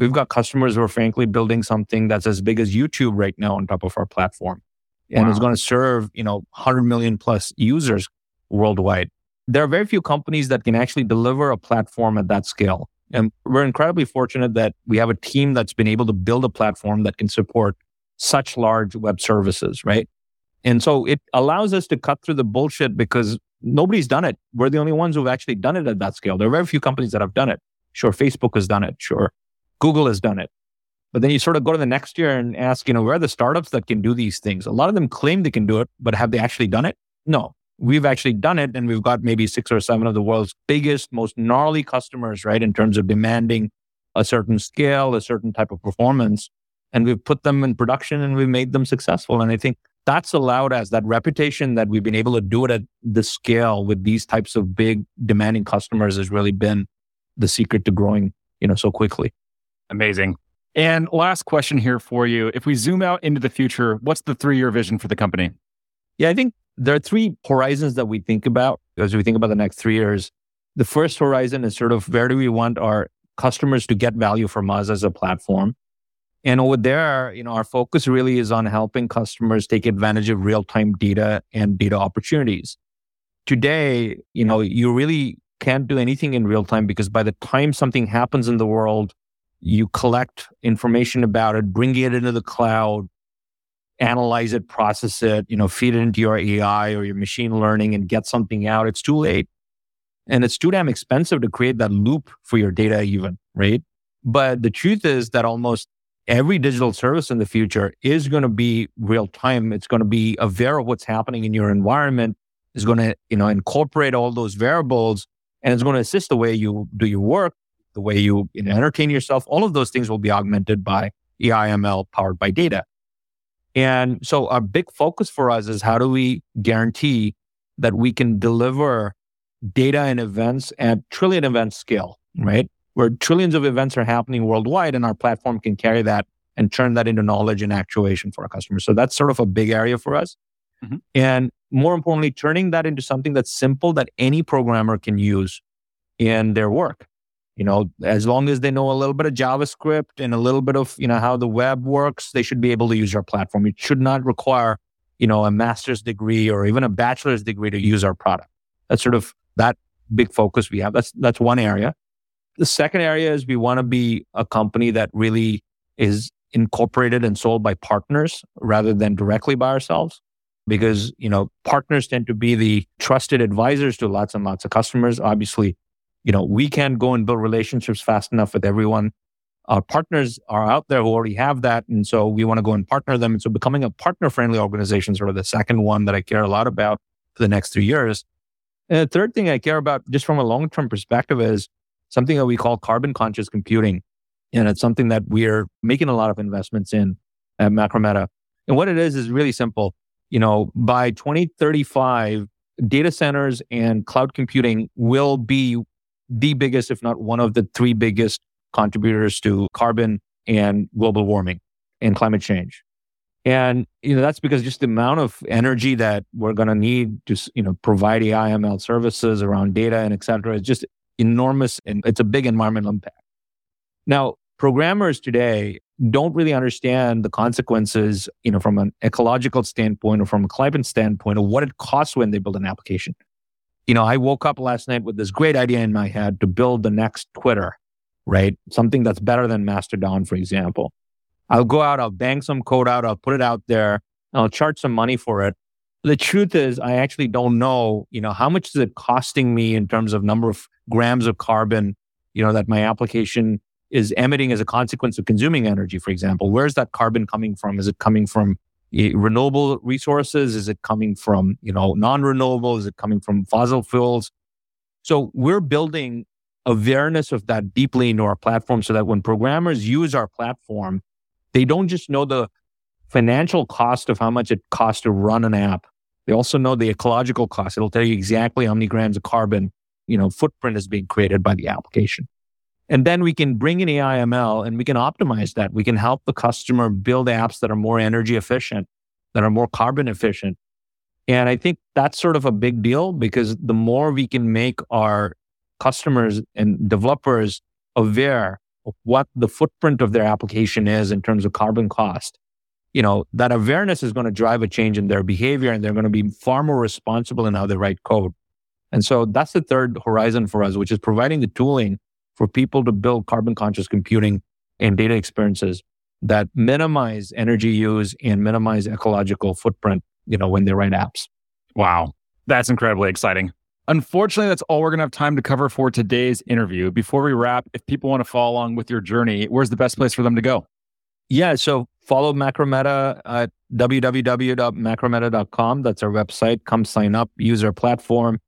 We've 0.00 0.12
got 0.12 0.30
customers 0.30 0.76
who 0.76 0.82
are 0.82 0.88
frankly 0.88 1.26
building 1.26 1.62
something 1.62 2.08
that's 2.08 2.26
as 2.26 2.40
big 2.40 2.58
as 2.58 2.74
YouTube 2.74 3.12
right 3.14 3.34
now 3.36 3.56
on 3.56 3.66
top 3.66 3.82
of 3.82 3.94
our 3.98 4.06
platform. 4.06 4.62
And 5.10 5.24
wow. 5.24 5.30
it's 5.30 5.38
going 5.38 5.52
to 5.52 5.60
serve, 5.60 6.08
you 6.14 6.24
know, 6.24 6.36
100 6.56 6.82
million 6.82 7.18
plus 7.18 7.52
users 7.56 8.08
worldwide. 8.48 9.10
There 9.46 9.62
are 9.62 9.66
very 9.66 9.84
few 9.84 10.00
companies 10.00 10.48
that 10.48 10.64
can 10.64 10.74
actually 10.74 11.04
deliver 11.04 11.50
a 11.50 11.58
platform 11.58 12.16
at 12.16 12.28
that 12.28 12.46
scale. 12.46 12.88
And 13.12 13.32
we're 13.44 13.64
incredibly 13.64 14.04
fortunate 14.04 14.54
that 14.54 14.74
we 14.86 14.96
have 14.96 15.10
a 15.10 15.14
team 15.14 15.52
that's 15.52 15.74
been 15.74 15.88
able 15.88 16.06
to 16.06 16.12
build 16.12 16.44
a 16.44 16.48
platform 16.48 17.02
that 17.02 17.16
can 17.16 17.28
support 17.28 17.76
such 18.16 18.56
large 18.56 18.94
web 18.94 19.20
services, 19.20 19.84
right? 19.84 20.08
And 20.64 20.82
so 20.82 21.06
it 21.06 21.20
allows 21.32 21.72
us 21.72 21.86
to 21.88 21.96
cut 21.96 22.22
through 22.22 22.34
the 22.34 22.44
bullshit 22.44 22.96
because 22.96 23.38
nobody's 23.62 24.06
done 24.06 24.24
it. 24.24 24.38
We're 24.54 24.70
the 24.70 24.78
only 24.78 24.92
ones 24.92 25.16
who've 25.16 25.26
actually 25.26 25.54
done 25.56 25.76
it 25.76 25.86
at 25.86 25.98
that 25.98 26.14
scale. 26.14 26.36
There 26.36 26.48
are 26.48 26.50
very 26.50 26.66
few 26.66 26.80
companies 26.80 27.12
that 27.12 27.20
have 27.20 27.34
done 27.34 27.48
it. 27.48 27.60
Sure, 27.92 28.12
Facebook 28.12 28.54
has 28.54 28.68
done 28.68 28.84
it. 28.84 28.96
Sure, 28.98 29.32
Google 29.78 30.06
has 30.06 30.20
done 30.20 30.38
it. 30.38 30.50
But 31.12 31.22
then 31.22 31.30
you 31.30 31.38
sort 31.38 31.56
of 31.56 31.64
go 31.64 31.72
to 31.72 31.78
the 31.78 31.86
next 31.86 32.18
year 32.18 32.38
and 32.38 32.56
ask, 32.56 32.86
you 32.86 32.94
know, 32.94 33.02
where 33.02 33.14
are 33.14 33.18
the 33.18 33.28
startups 33.28 33.70
that 33.70 33.86
can 33.86 34.00
do 34.00 34.14
these 34.14 34.38
things? 34.38 34.66
A 34.66 34.70
lot 34.70 34.88
of 34.88 34.94
them 34.94 35.08
claim 35.08 35.42
they 35.42 35.50
can 35.50 35.66
do 35.66 35.80
it, 35.80 35.88
but 35.98 36.14
have 36.14 36.30
they 36.30 36.38
actually 36.38 36.68
done 36.68 36.84
it? 36.84 36.96
No. 37.26 37.54
We've 37.78 38.06
actually 38.06 38.34
done 38.34 38.58
it 38.58 38.72
and 38.74 38.86
we've 38.86 39.02
got 39.02 39.22
maybe 39.22 39.46
six 39.46 39.72
or 39.72 39.80
seven 39.80 40.06
of 40.06 40.14
the 40.14 40.22
world's 40.22 40.54
biggest, 40.68 41.12
most 41.12 41.36
gnarly 41.36 41.82
customers, 41.82 42.44
right? 42.44 42.62
In 42.62 42.72
terms 42.72 42.96
of 42.96 43.06
demanding 43.06 43.70
a 44.14 44.24
certain 44.24 44.58
scale, 44.58 45.14
a 45.14 45.20
certain 45.20 45.52
type 45.52 45.72
of 45.72 45.82
performance. 45.82 46.50
And 46.92 47.04
we've 47.04 47.24
put 47.24 47.42
them 47.42 47.64
in 47.64 47.74
production 47.74 48.20
and 48.20 48.36
we've 48.36 48.48
made 48.48 48.72
them 48.72 48.84
successful. 48.84 49.40
And 49.40 49.50
I 49.50 49.56
think 49.56 49.78
that's 50.10 50.32
allowed 50.32 50.72
us 50.72 50.90
that 50.90 51.04
reputation 51.04 51.76
that 51.76 51.86
we've 51.86 52.02
been 52.02 52.16
able 52.16 52.34
to 52.34 52.40
do 52.40 52.64
it 52.64 52.70
at 52.72 52.82
the 53.02 53.22
scale 53.22 53.84
with 53.84 54.02
these 54.02 54.26
types 54.26 54.56
of 54.56 54.74
big 54.74 55.04
demanding 55.24 55.64
customers 55.64 56.16
has 56.16 56.30
really 56.32 56.50
been 56.50 56.86
the 57.36 57.46
secret 57.46 57.84
to 57.84 57.92
growing, 57.92 58.32
you 58.60 58.66
know, 58.66 58.74
so 58.74 58.90
quickly. 58.90 59.32
Amazing. 59.88 60.34
And 60.74 61.08
last 61.12 61.44
question 61.44 61.78
here 61.78 62.00
for 62.00 62.26
you. 62.26 62.50
If 62.54 62.66
we 62.66 62.74
zoom 62.74 63.02
out 63.02 63.22
into 63.22 63.40
the 63.40 63.48
future, 63.48 63.98
what's 64.02 64.22
the 64.22 64.34
three 64.34 64.56
year 64.56 64.72
vision 64.72 64.98
for 64.98 65.06
the 65.06 65.14
company? 65.14 65.52
Yeah, 66.18 66.28
I 66.28 66.34
think 66.34 66.54
there 66.76 66.96
are 66.96 67.00
three 67.00 67.36
horizons 67.46 67.94
that 67.94 68.06
we 68.06 68.18
think 68.18 68.46
about 68.46 68.80
as 68.98 69.14
we 69.14 69.22
think 69.22 69.36
about 69.36 69.48
the 69.48 69.54
next 69.54 69.78
three 69.78 69.94
years. 69.94 70.32
The 70.74 70.84
first 70.84 71.18
horizon 71.20 71.64
is 71.64 71.76
sort 71.76 71.92
of 71.92 72.08
where 72.08 72.26
do 72.26 72.36
we 72.36 72.48
want 72.48 72.78
our 72.78 73.08
customers 73.36 73.86
to 73.86 73.94
get 73.94 74.14
value 74.14 74.48
from 74.48 74.70
us 74.70 74.90
as 74.90 75.04
a 75.04 75.10
platform? 75.10 75.76
And 76.44 76.60
over 76.60 76.76
there, 76.76 77.32
you 77.34 77.42
know, 77.44 77.52
our 77.52 77.64
focus 77.64 78.08
really 78.08 78.38
is 78.38 78.50
on 78.50 78.66
helping 78.66 79.08
customers 79.08 79.66
take 79.66 79.84
advantage 79.84 80.30
of 80.30 80.44
real 80.44 80.64
time 80.64 80.92
data 80.94 81.42
and 81.52 81.78
data 81.78 81.96
opportunities. 81.96 82.78
Today, 83.46 84.16
you 84.32 84.44
know, 84.44 84.60
you 84.60 84.92
really 84.92 85.38
can't 85.60 85.86
do 85.86 85.98
anything 85.98 86.34
in 86.34 86.46
real 86.46 86.64
time 86.64 86.86
because 86.86 87.08
by 87.08 87.22
the 87.22 87.32
time 87.40 87.72
something 87.72 88.06
happens 88.06 88.48
in 88.48 88.56
the 88.56 88.66
world, 88.66 89.14
you 89.60 89.88
collect 89.88 90.48
information 90.62 91.22
about 91.22 91.54
it, 91.54 91.72
bring 91.72 91.94
it 91.94 92.14
into 92.14 92.32
the 92.32 92.40
cloud, 92.40 93.08
analyze 93.98 94.54
it, 94.54 94.66
process 94.68 95.22
it, 95.22 95.44
you 95.48 95.56
know, 95.56 95.68
feed 95.68 95.94
it 95.94 95.98
into 95.98 96.20
your 96.20 96.38
AI 96.38 96.94
or 96.94 97.04
your 97.04 97.14
machine 97.14 97.60
learning 97.60 97.94
and 97.94 98.08
get 98.08 98.26
something 98.26 98.66
out. 98.66 98.88
It's 98.88 99.02
too 99.02 99.16
late. 99.16 99.48
And 100.26 100.44
it's 100.44 100.56
too 100.56 100.70
damn 100.70 100.88
expensive 100.88 101.42
to 101.42 101.50
create 101.50 101.78
that 101.78 101.90
loop 101.90 102.30
for 102.42 102.56
your 102.56 102.70
data 102.70 103.02
even, 103.02 103.36
right? 103.54 103.82
But 104.24 104.62
the 104.62 104.70
truth 104.70 105.04
is 105.04 105.30
that 105.30 105.44
almost 105.44 105.88
every 106.26 106.58
digital 106.58 106.92
service 106.92 107.30
in 107.30 107.38
the 107.38 107.46
future 107.46 107.92
is 108.02 108.28
going 108.28 108.42
to 108.42 108.48
be 108.48 108.88
real 108.98 109.26
time. 109.26 109.72
It's 109.72 109.86
going 109.86 110.00
to 110.00 110.06
be 110.06 110.36
aware 110.38 110.78
of 110.78 110.86
what's 110.86 111.04
happening 111.04 111.44
in 111.44 111.54
your 111.54 111.70
environment. 111.70 112.36
Is 112.72 112.84
going 112.84 112.98
to, 112.98 113.16
you 113.28 113.36
know, 113.36 113.48
incorporate 113.48 114.14
all 114.14 114.30
those 114.30 114.54
variables 114.54 115.26
and 115.60 115.74
it's 115.74 115.82
going 115.82 115.94
to 115.94 116.00
assist 116.00 116.28
the 116.28 116.36
way 116.36 116.54
you 116.54 116.88
do 116.96 117.04
your 117.04 117.18
work 117.18 117.54
the 117.94 118.00
way 118.00 118.18
you, 118.18 118.48
you 118.52 118.62
know, 118.62 118.72
entertain 118.72 119.10
yourself, 119.10 119.44
all 119.46 119.64
of 119.64 119.72
those 119.72 119.90
things 119.90 120.08
will 120.08 120.18
be 120.18 120.30
augmented 120.30 120.84
by 120.84 121.10
AIML 121.42 122.06
powered 122.12 122.38
by 122.38 122.50
data. 122.50 122.84
And 123.74 124.18
so 124.22 124.48
our 124.48 124.60
big 124.60 124.90
focus 124.92 125.30
for 125.30 125.50
us 125.50 125.68
is 125.68 125.82
how 125.82 125.98
do 125.98 126.08
we 126.08 126.42
guarantee 126.60 127.34
that 127.78 127.94
we 127.94 128.12
can 128.12 128.38
deliver 128.38 129.14
data 129.72 130.00
and 130.00 130.18
events 130.18 130.72
at 130.78 130.98
trillion 131.10 131.44
event 131.44 131.72
scale, 131.72 132.18
right? 132.38 132.68
Where 132.94 133.10
trillions 133.10 133.54
of 133.54 133.64
events 133.64 133.96
are 133.96 134.04
happening 134.04 134.44
worldwide 134.44 134.94
and 134.94 135.04
our 135.04 135.14
platform 135.14 135.60
can 135.60 135.76
carry 135.76 136.02
that 136.02 136.26
and 136.56 136.72
turn 136.72 136.94
that 136.94 137.06
into 137.06 137.22
knowledge 137.22 137.62
and 137.62 137.72
actuation 137.72 138.32
for 138.32 138.42
our 138.42 138.48
customers. 138.48 138.84
So 138.84 138.92
that's 138.92 139.14
sort 139.14 139.30
of 139.30 139.38
a 139.40 139.46
big 139.46 139.70
area 139.70 139.96
for 139.96 140.14
us. 140.14 140.36
Mm-hmm. 140.84 140.96
And 141.14 141.50
more 141.70 141.94
importantly, 141.94 142.30
turning 142.30 142.70
that 142.72 142.86
into 142.86 143.02
something 143.02 143.32
that's 143.32 143.52
simple 143.52 143.92
that 143.94 144.08
any 144.18 144.42
programmer 144.42 144.98
can 144.98 145.18
use 145.18 145.62
in 146.18 146.54
their 146.54 146.70
work. 146.70 147.06
You 147.56 147.64
know, 147.64 147.90
as 148.02 148.26
long 148.26 148.48
as 148.48 148.60
they 148.60 148.70
know 148.70 148.90
a 148.90 148.94
little 148.94 149.14
bit 149.14 149.26
of 149.26 149.34
JavaScript 149.34 150.18
and 150.18 150.32
a 150.32 150.38
little 150.38 150.62
bit 150.62 150.76
of, 150.76 150.94
you 150.98 151.06
know, 151.06 151.18
how 151.18 151.36
the 151.36 151.48
web 151.48 151.84
works, 151.84 152.32
they 152.32 152.42
should 152.42 152.60
be 152.60 152.72
able 152.72 152.88
to 152.88 152.96
use 152.96 153.14
our 153.14 153.22
platform. 153.22 153.66
It 153.66 153.74
should 153.78 154.00
not 154.00 154.24
require, 154.24 154.78
you 155.18 155.26
know, 155.26 155.44
a 155.44 155.50
master's 155.50 156.00
degree 156.00 156.48
or 156.50 156.64
even 156.64 156.84
a 156.84 156.88
bachelor's 156.88 157.42
degree 157.42 157.70
to 157.70 157.78
use 157.78 158.02
our 158.02 158.14
product. 158.14 158.48
That's 158.88 159.02
sort 159.02 159.14
of 159.14 159.34
that 159.56 159.76
big 160.14 160.32
focus 160.32 160.70
we 160.70 160.78
have. 160.80 160.92
That's 160.92 161.12
that's 161.12 161.38
one 161.38 161.58
area. 161.58 161.94
The 162.60 162.66
second 162.66 163.00
area 163.00 163.32
is 163.32 163.46
we 163.46 163.56
want 163.56 163.78
to 163.78 163.82
be 163.82 164.26
a 164.34 164.44
company 164.44 164.90
that 164.90 165.08
really 165.14 165.64
is 165.96 166.30
incorporated 166.52 167.24
and 167.24 167.38
sold 167.38 167.62
by 167.62 167.72
partners 167.72 168.44
rather 168.60 168.92
than 168.92 169.14
directly 169.14 169.54
by 169.54 169.70
ourselves. 169.70 170.20
Because 170.68 171.10
you 171.16 171.30
know 171.30 171.50
partners 171.64 172.06
tend 172.06 172.26
to 172.26 172.34
be 172.34 172.54
the 172.54 172.86
trusted 172.98 173.40
advisors 173.40 173.96
to 173.96 174.08
lots 174.08 174.34
and 174.34 174.44
lots 174.44 174.66
of 174.66 174.70
customers. 174.70 175.18
Obviously 175.18 175.74
you 176.22 176.32
know 176.32 176.44
we 176.44 176.68
can't 176.68 176.98
go 176.98 177.14
and 177.14 177.24
build 177.24 177.40
relationships 177.40 178.02
fast 178.02 178.30
enough 178.30 178.52
with 178.52 178.66
everyone. 178.66 179.12
Our 179.68 179.80
partners 179.80 180.38
are 180.50 180.70
out 180.70 180.84
there 180.88 181.00
who 181.00 181.08
already 181.08 181.36
have 181.36 181.62
that 181.62 181.88
and 181.88 182.06
so 182.06 182.28
we 182.28 182.44
want 182.44 182.58
to 182.58 182.62
go 182.62 182.74
and 182.74 182.86
partner 182.86 183.16
them. 183.16 183.32
And 183.32 183.40
so 183.40 183.48
becoming 183.48 183.84
a 183.84 183.90
partner 183.90 184.28
friendly 184.28 184.58
organization 184.58 185.12
is 185.12 185.18
sort 185.18 185.30
of 185.30 185.34
the 185.34 185.44
second 185.44 185.82
one 185.82 186.04
that 186.04 186.14
i 186.14 186.20
care 186.20 186.42
a 186.42 186.48
lot 186.48 186.66
about 186.66 187.00
for 187.32 187.42
the 187.42 187.48
next 187.48 187.72
three 187.72 187.86
years. 187.86 188.26
And 188.90 188.98
the 188.98 189.10
third 189.10 189.32
thing 189.32 189.48
i 189.48 189.56
care 189.56 189.78
about 189.78 190.02
just 190.10 190.26
from 190.26 190.38
a 190.38 190.44
long 190.44 190.68
term 190.68 190.90
perspective 190.90 191.40
is 191.40 191.66
something 192.10 192.36
that 192.36 192.46
we 192.46 192.56
call 192.56 192.76
carbon 192.76 193.14
conscious 193.14 193.48
computing. 193.48 194.02
And 194.52 194.68
it's 194.68 194.80
something 194.80 195.08
that 195.08 195.22
we're 195.28 195.66
making 195.82 196.08
a 196.08 196.14
lot 196.14 196.30
of 196.30 196.38
investments 196.38 196.92
in 196.92 197.16
at 197.58 197.72
macrometa. 197.72 198.26
And 198.68 198.76
what 198.76 198.88
it 198.88 198.98
is 198.98 199.16
is 199.16 199.30
really 199.30 199.52
simple. 199.52 199.94
You 200.28 200.38
know 200.38 200.70
by 200.76 201.10
2035 201.10 202.46
data 202.86 203.10
centers 203.10 203.62
and 203.70 204.06
cloud 204.06 204.34
computing 204.34 204.88
will 204.96 205.36
be 205.36 205.82
the 206.28 206.54
biggest, 206.54 206.90
if 206.90 207.02
not 207.02 207.20
one 207.20 207.40
of 207.40 207.54
the 207.54 207.68
three 207.74 207.92
biggest 207.92 208.40
contributors 208.72 209.40
to 209.40 209.68
carbon 209.72 210.20
and 210.46 210.88
global 210.96 211.26
warming 211.26 211.60
and 212.00 212.14
climate 212.14 212.40
change. 212.40 212.84
And 213.44 213.86
you 214.02 214.14
know 214.14 214.20
that's 214.20 214.38
because 214.38 214.62
just 214.62 214.80
the 214.80 214.86
amount 214.86 215.20
of 215.20 215.42
energy 215.48 215.94
that 215.94 216.24
we're 216.34 216.52
going 216.52 216.68
to 216.68 216.74
need 216.74 217.24
to 217.26 217.36
you 217.54 217.62
know 217.62 217.74
provide 217.82 218.22
AI 218.22 218.50
ML 218.50 218.80
services 218.80 219.42
around 219.42 219.74
data 219.74 219.98
and 219.98 220.12
et 220.12 220.22
cetera 220.22 220.56
is 220.56 220.62
just 220.62 220.84
enormous 221.20 221.80
and 221.84 222.02
it's 222.06 222.20
a 222.20 222.24
big 222.24 222.46
environmental 222.46 222.90
impact. 222.90 223.16
Now, 224.06 224.34
programmers 224.58 225.20
today 225.20 225.80
don't 226.10 226.34
really 226.34 226.52
understand 226.52 227.24
the 227.24 227.30
consequences, 227.30 228.28
you 228.42 228.50
know, 228.50 228.58
from 228.58 228.78
an 228.78 228.92
ecological 229.04 229.62
standpoint 229.62 230.22
or 230.22 230.26
from 230.26 230.44
a 230.44 230.48
climate 230.48 230.86
standpoint 230.86 231.38
of 231.38 231.44
what 231.44 231.62
it 231.62 231.76
costs 231.76 232.16
when 232.16 232.30
they 232.30 232.38
build 232.38 232.56
an 232.56 232.66
application 232.66 233.14
you 233.90 233.94
know, 233.94 234.04
I 234.04 234.18
woke 234.18 234.46
up 234.46 234.60
last 234.60 234.86
night 234.86 235.02
with 235.02 235.16
this 235.16 235.32
great 235.32 235.56
idea 235.56 235.80
in 235.80 235.92
my 235.92 236.06
head 236.06 236.40
to 236.42 236.46
build 236.46 236.84
the 236.84 236.92
next 236.92 237.26
Twitter, 237.34 237.76
right? 238.24 238.56
Something 238.70 239.02
that's 239.02 239.18
better 239.18 239.48
than 239.48 239.64
Mastodon, 239.64 240.24
for 240.24 240.36
example. 240.36 240.92
I'll 241.48 241.64
go 241.64 241.82
out, 241.82 241.98
I'll 241.98 242.12
bang 242.12 242.40
some 242.40 242.62
code 242.62 242.86
out, 242.86 243.04
I'll 243.04 243.16
put 243.16 243.34
it 243.34 243.42
out 243.42 243.62
there, 243.66 244.00
I'll 244.32 244.48
charge 244.48 244.78
some 244.78 244.92
money 244.92 245.16
for 245.16 245.44
it. 245.44 245.56
The 246.04 246.16
truth 246.16 246.54
is, 246.54 246.78
I 246.78 246.92
actually 246.92 247.26
don't 247.26 247.58
know, 247.58 248.06
you 248.12 248.20
know, 248.20 248.32
how 248.32 248.48
much 248.48 248.68
is 248.68 248.76
it 248.76 248.94
costing 248.94 249.56
me 249.56 249.74
in 249.74 249.88
terms 249.88 250.12
of 250.12 250.22
number 250.22 250.48
of 250.48 250.68
grams 250.90 251.26
of 251.26 251.38
carbon, 251.38 251.96
you 252.34 252.44
know, 252.44 252.52
that 252.52 252.68
my 252.68 252.82
application 252.82 253.60
is 253.90 254.12
emitting 254.12 254.52
as 254.52 254.60
a 254.60 254.64
consequence 254.64 255.18
of 255.18 255.24
consuming 255.24 255.66
energy, 255.66 255.98
for 255.98 256.10
example. 256.10 256.50
Where's 256.50 256.74
that 256.74 256.92
carbon 256.92 257.26
coming 257.26 257.56
from? 257.56 257.78
Is 257.78 257.88
it 257.88 257.98
coming 257.98 258.26
from 258.26 258.58
eh, 258.94 259.12
renewable 259.14 259.78
resources? 259.78 260.54
Is 260.54 260.68
it 260.68 260.82
coming 260.82 261.16
from, 261.16 261.58
you 261.62 261.72
know, 261.72 261.94
non-renewable? 261.94 262.76
Is 262.76 262.86
it 262.86 262.96
coming 262.96 263.20
from 263.20 263.44
fossil 263.46 263.82
fuels? 263.82 264.30
So 265.02 265.30
we're 265.34 265.60
building 265.60 266.26
awareness 266.66 267.32
of 267.32 267.46
that 267.46 267.74
deeply 267.74 268.10
into 268.10 268.22
our 268.22 268.36
platform 268.36 268.82
so 268.82 268.92
that 268.92 269.06
when 269.06 269.22
programmers 269.22 269.88
use 269.88 270.14
our 270.14 270.28
platform, 270.28 271.02
they 271.52 271.64
don't 271.64 271.88
just 271.88 272.10
know 272.10 272.24
the 272.24 272.48
financial 273.08 273.66
cost 273.66 274.08
of 274.08 274.18
how 274.18 274.30
much 274.30 274.50
it 274.50 274.62
costs 274.70 275.02
to 275.02 275.10
run 275.10 275.44
an 275.44 275.54
app. 275.54 275.86
They 276.26 276.32
also 276.32 276.58
know 276.58 276.76
the 276.76 276.88
ecological 276.88 277.48
cost. 277.48 277.76
It'll 277.76 277.90
tell 277.90 278.04
you 278.04 278.14
exactly 278.14 278.66
how 278.66 278.74
many 278.74 278.86
grams 278.86 279.16
of 279.16 279.24
carbon, 279.24 279.72
you 280.10 280.18
know, 280.18 280.28
footprint 280.28 280.76
is 280.76 280.88
being 280.88 281.06
created 281.06 281.42
by 281.42 281.54
the 281.54 281.68
application. 281.68 282.26
And 282.88 283.04
then 283.04 283.22
we 283.22 283.32
can 283.32 283.54
bring 283.54 283.80
in 283.80 283.88
AI 283.88 284.18
ML 284.18 284.66
and 284.66 284.76
we 284.76 284.84
can 284.84 284.96
optimize 284.96 285.54
that. 285.54 285.72
We 285.72 285.84
can 285.84 285.96
help 285.96 286.22
the 286.26 286.32
customer 286.32 286.88
build 286.88 287.28
apps 287.28 287.60
that 287.60 287.70
are 287.70 287.76
more 287.76 288.00
energy 288.00 288.34
efficient, 288.34 288.88
that 289.34 289.44
are 289.44 289.50
more 289.50 289.68
carbon 289.68 290.08
efficient. 290.08 290.58
And 291.28 291.48
I 291.48 291.56
think 291.56 291.78
that's 291.94 292.20
sort 292.20 292.34
of 292.34 292.44
a 292.44 292.50
big 292.50 292.82
deal 292.82 293.12
because 293.12 293.56
the 293.56 293.74
more 293.74 294.10
we 294.10 294.26
can 294.26 294.52
make 294.52 294.80
our 294.90 295.36
customers 295.78 296.42
and 296.56 296.88
developers 296.88 297.62
aware 297.94 298.60
of 298.84 298.94
what 299.04 299.28
the 299.36 299.46
footprint 299.46 300.02
of 300.02 300.12
their 300.12 300.24
application 300.24 300.88
is 300.88 301.12
in 301.12 301.22
terms 301.22 301.44
of 301.44 301.52
carbon 301.52 301.88
cost, 301.88 302.40
you 302.92 303.02
know, 303.02 303.24
that 303.32 303.52
awareness 303.52 304.02
is 304.02 304.12
going 304.12 304.26
to 304.26 304.32
drive 304.32 304.62
a 304.62 304.66
change 304.66 304.98
in 304.98 305.06
their 305.06 305.22
behavior 305.22 305.70
and 305.70 305.84
they're 305.84 305.92
going 305.92 306.02
to 306.02 306.10
be 306.10 306.28
far 306.28 306.64
more 306.64 306.80
responsible 306.80 307.46
in 307.46 307.54
how 307.54 307.66
they 307.66 307.76
write 307.76 308.02
code. 308.02 308.32
And 308.92 309.04
so 309.04 309.24
that's 309.24 309.52
the 309.52 309.60
third 309.60 309.98
horizon 310.04 310.46
for 310.46 310.64
us, 310.64 310.76
which 310.76 310.90
is 310.90 310.98
providing 310.98 311.40
the 311.40 311.46
tooling 311.46 311.98
for 312.34 312.48
people 312.48 312.84
to 312.84 312.92
build 312.92 313.26
carbon 313.26 313.54
conscious 313.54 313.86
computing 313.86 314.42
and 314.78 314.96
data 314.96 315.14
experiences 315.14 315.82
that 316.22 316.48
minimize 316.54 317.32
energy 317.36 317.70
use 317.70 318.14
and 318.22 318.42
minimize 318.42 318.86
ecological 318.86 319.54
footprint, 319.54 320.02
you 320.26 320.36
know, 320.36 320.48
when 320.48 320.64
they 320.64 320.72
write 320.72 320.92
apps. 320.92 321.28
Wow. 321.74 322.12
That's 322.46 322.68
incredibly 322.68 323.10
exciting. 323.10 323.52
Unfortunately, 323.88 324.48
that's 324.48 324.62
all 324.62 324.80
we're 324.80 324.90
going 324.90 324.98
to 324.98 325.04
have 325.04 325.10
time 325.10 325.36
to 325.36 325.42
cover 325.42 325.68
for 325.68 325.90
today's 325.90 326.42
interview. 326.46 326.90
Before 326.90 327.22
we 327.22 327.32
wrap, 327.32 327.66
if 327.72 327.84
people 327.86 328.10
want 328.10 328.20
to 328.20 328.24
follow 328.24 328.52
along 328.52 328.76
with 328.76 328.90
your 328.90 329.00
journey, 329.00 329.46
where's 329.46 329.70
the 329.70 329.76
best 329.76 329.96
place 329.96 330.14
for 330.14 330.22
them 330.22 330.36
to 330.36 330.42
go? 330.42 330.66
Yeah, 331.28 331.54
so 331.54 331.88
follow 332.04 332.32
Macrometa 332.32 333.20
at 333.24 333.50
www.macrometa.com. 333.74 335.82
That's 335.82 336.02
our 336.02 336.10
website. 336.10 336.64
Come 336.64 336.84
sign 336.84 337.14
up, 337.14 337.30
use 337.36 337.64
our 337.64 337.72
platform. 337.72 338.40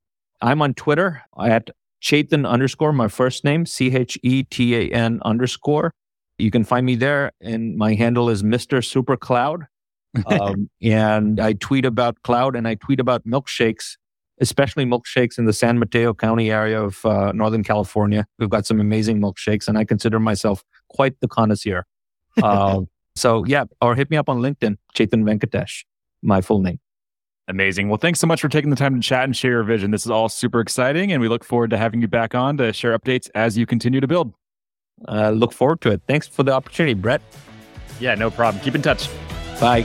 I'm 0.43 0.61
on 0.61 0.75
Twitter 0.75 1.23
at 1.41 1.71
Chetan 2.03 2.47
underscore, 2.47 2.93
my 2.93 3.09
first 3.09 3.45
name, 3.45 3.65
C 3.65 3.95
H 3.95 4.19
E 4.23 4.43
T 4.43 4.75
A 4.77 4.91
N 4.91 5.21
underscore. 5.25 5.95
You 6.37 6.51
can 6.51 6.65
find 6.65 6.85
me 6.85 6.97
there, 6.97 7.31
and 7.41 7.77
my 7.77 7.95
handle 7.95 8.29
is 8.29 8.43
Mr. 8.43 8.85
Super 8.85 9.17
Cloud. 9.17 9.67
um, 10.27 10.69
and 10.83 11.41
I 11.41 11.55
tweet 11.55 11.87
about 11.87 12.21
cloud 12.23 12.55
and 12.55 12.69
I 12.69 12.75
tweet 12.75 13.01
about 13.01 13.27
milkshakes, 13.27 13.97
especially 14.43 14.85
milkshakes 14.85 15.39
in 15.39 15.47
the 15.47 15.55
San 15.55 15.79
Mateo 15.79 16.13
County 16.13 16.51
area 16.51 16.83
of 16.83 17.03
uh, 17.07 17.33
Northern 17.33 17.65
California. 17.65 18.27
We've 18.39 18.51
got 18.51 18.67
some 18.67 18.79
amazing 18.79 19.23
milkshakes, 19.23 19.69
and 19.69 19.79
I 19.79 19.85
consider 19.85 20.21
myself 20.21 20.65
quite 20.89 21.19
the 21.21 21.29
connoisseur. 21.29 21.87
Uh, 22.43 22.83
so, 23.17 23.45
yeah, 23.47 23.65
or 23.81 23.95
hit 23.95 24.11
me 24.11 24.19
up 24.19 24.29
on 24.29 24.41
LinkedIn, 24.41 24.77
Chetan 24.95 25.23
Venkatesh, 25.25 25.85
my 26.21 26.43
full 26.43 26.61
name. 26.61 26.79
Amazing. 27.53 27.91
Well, 27.91 27.99
thanks 27.99 28.19
so 28.19 28.27
much 28.27 28.41
for 28.41 28.49
taking 28.49 28.71
the 28.71 28.77
time 28.77 28.95
to 28.95 29.07
chat 29.07 29.25
and 29.25 29.37
share 29.37 29.51
your 29.51 29.63
vision. 29.63 29.91
This 29.91 30.07
is 30.07 30.11
all 30.11 30.31
super 30.31 30.59
exciting, 30.59 31.13
and 31.13 31.21
we 31.21 31.29
look 31.29 31.45
forward 31.45 31.69
to 31.69 31.77
having 31.77 32.01
you 32.01 32.09
back 32.09 32.35
on 32.35 32.57
to 32.57 32.73
share 32.73 32.99
updates 32.99 33.29
as 33.35 33.59
you 33.59 33.67
continue 33.67 34.01
to 34.01 34.09
build. 34.09 34.33
Uh, 35.07 35.31
look 35.31 35.53
forward 35.53 35.83
to 35.83 35.91
it. 35.91 36.01
Thanks 36.09 36.27
for 36.27 36.45
the 36.45 36.53
opportunity, 36.53 36.95
Brett. 36.95 37.21
Yeah, 38.01 38.15
no 38.15 38.31
problem. 38.31 38.65
Keep 38.65 38.77
in 38.77 38.81
touch. 38.81 39.07
Bye. 39.61 39.85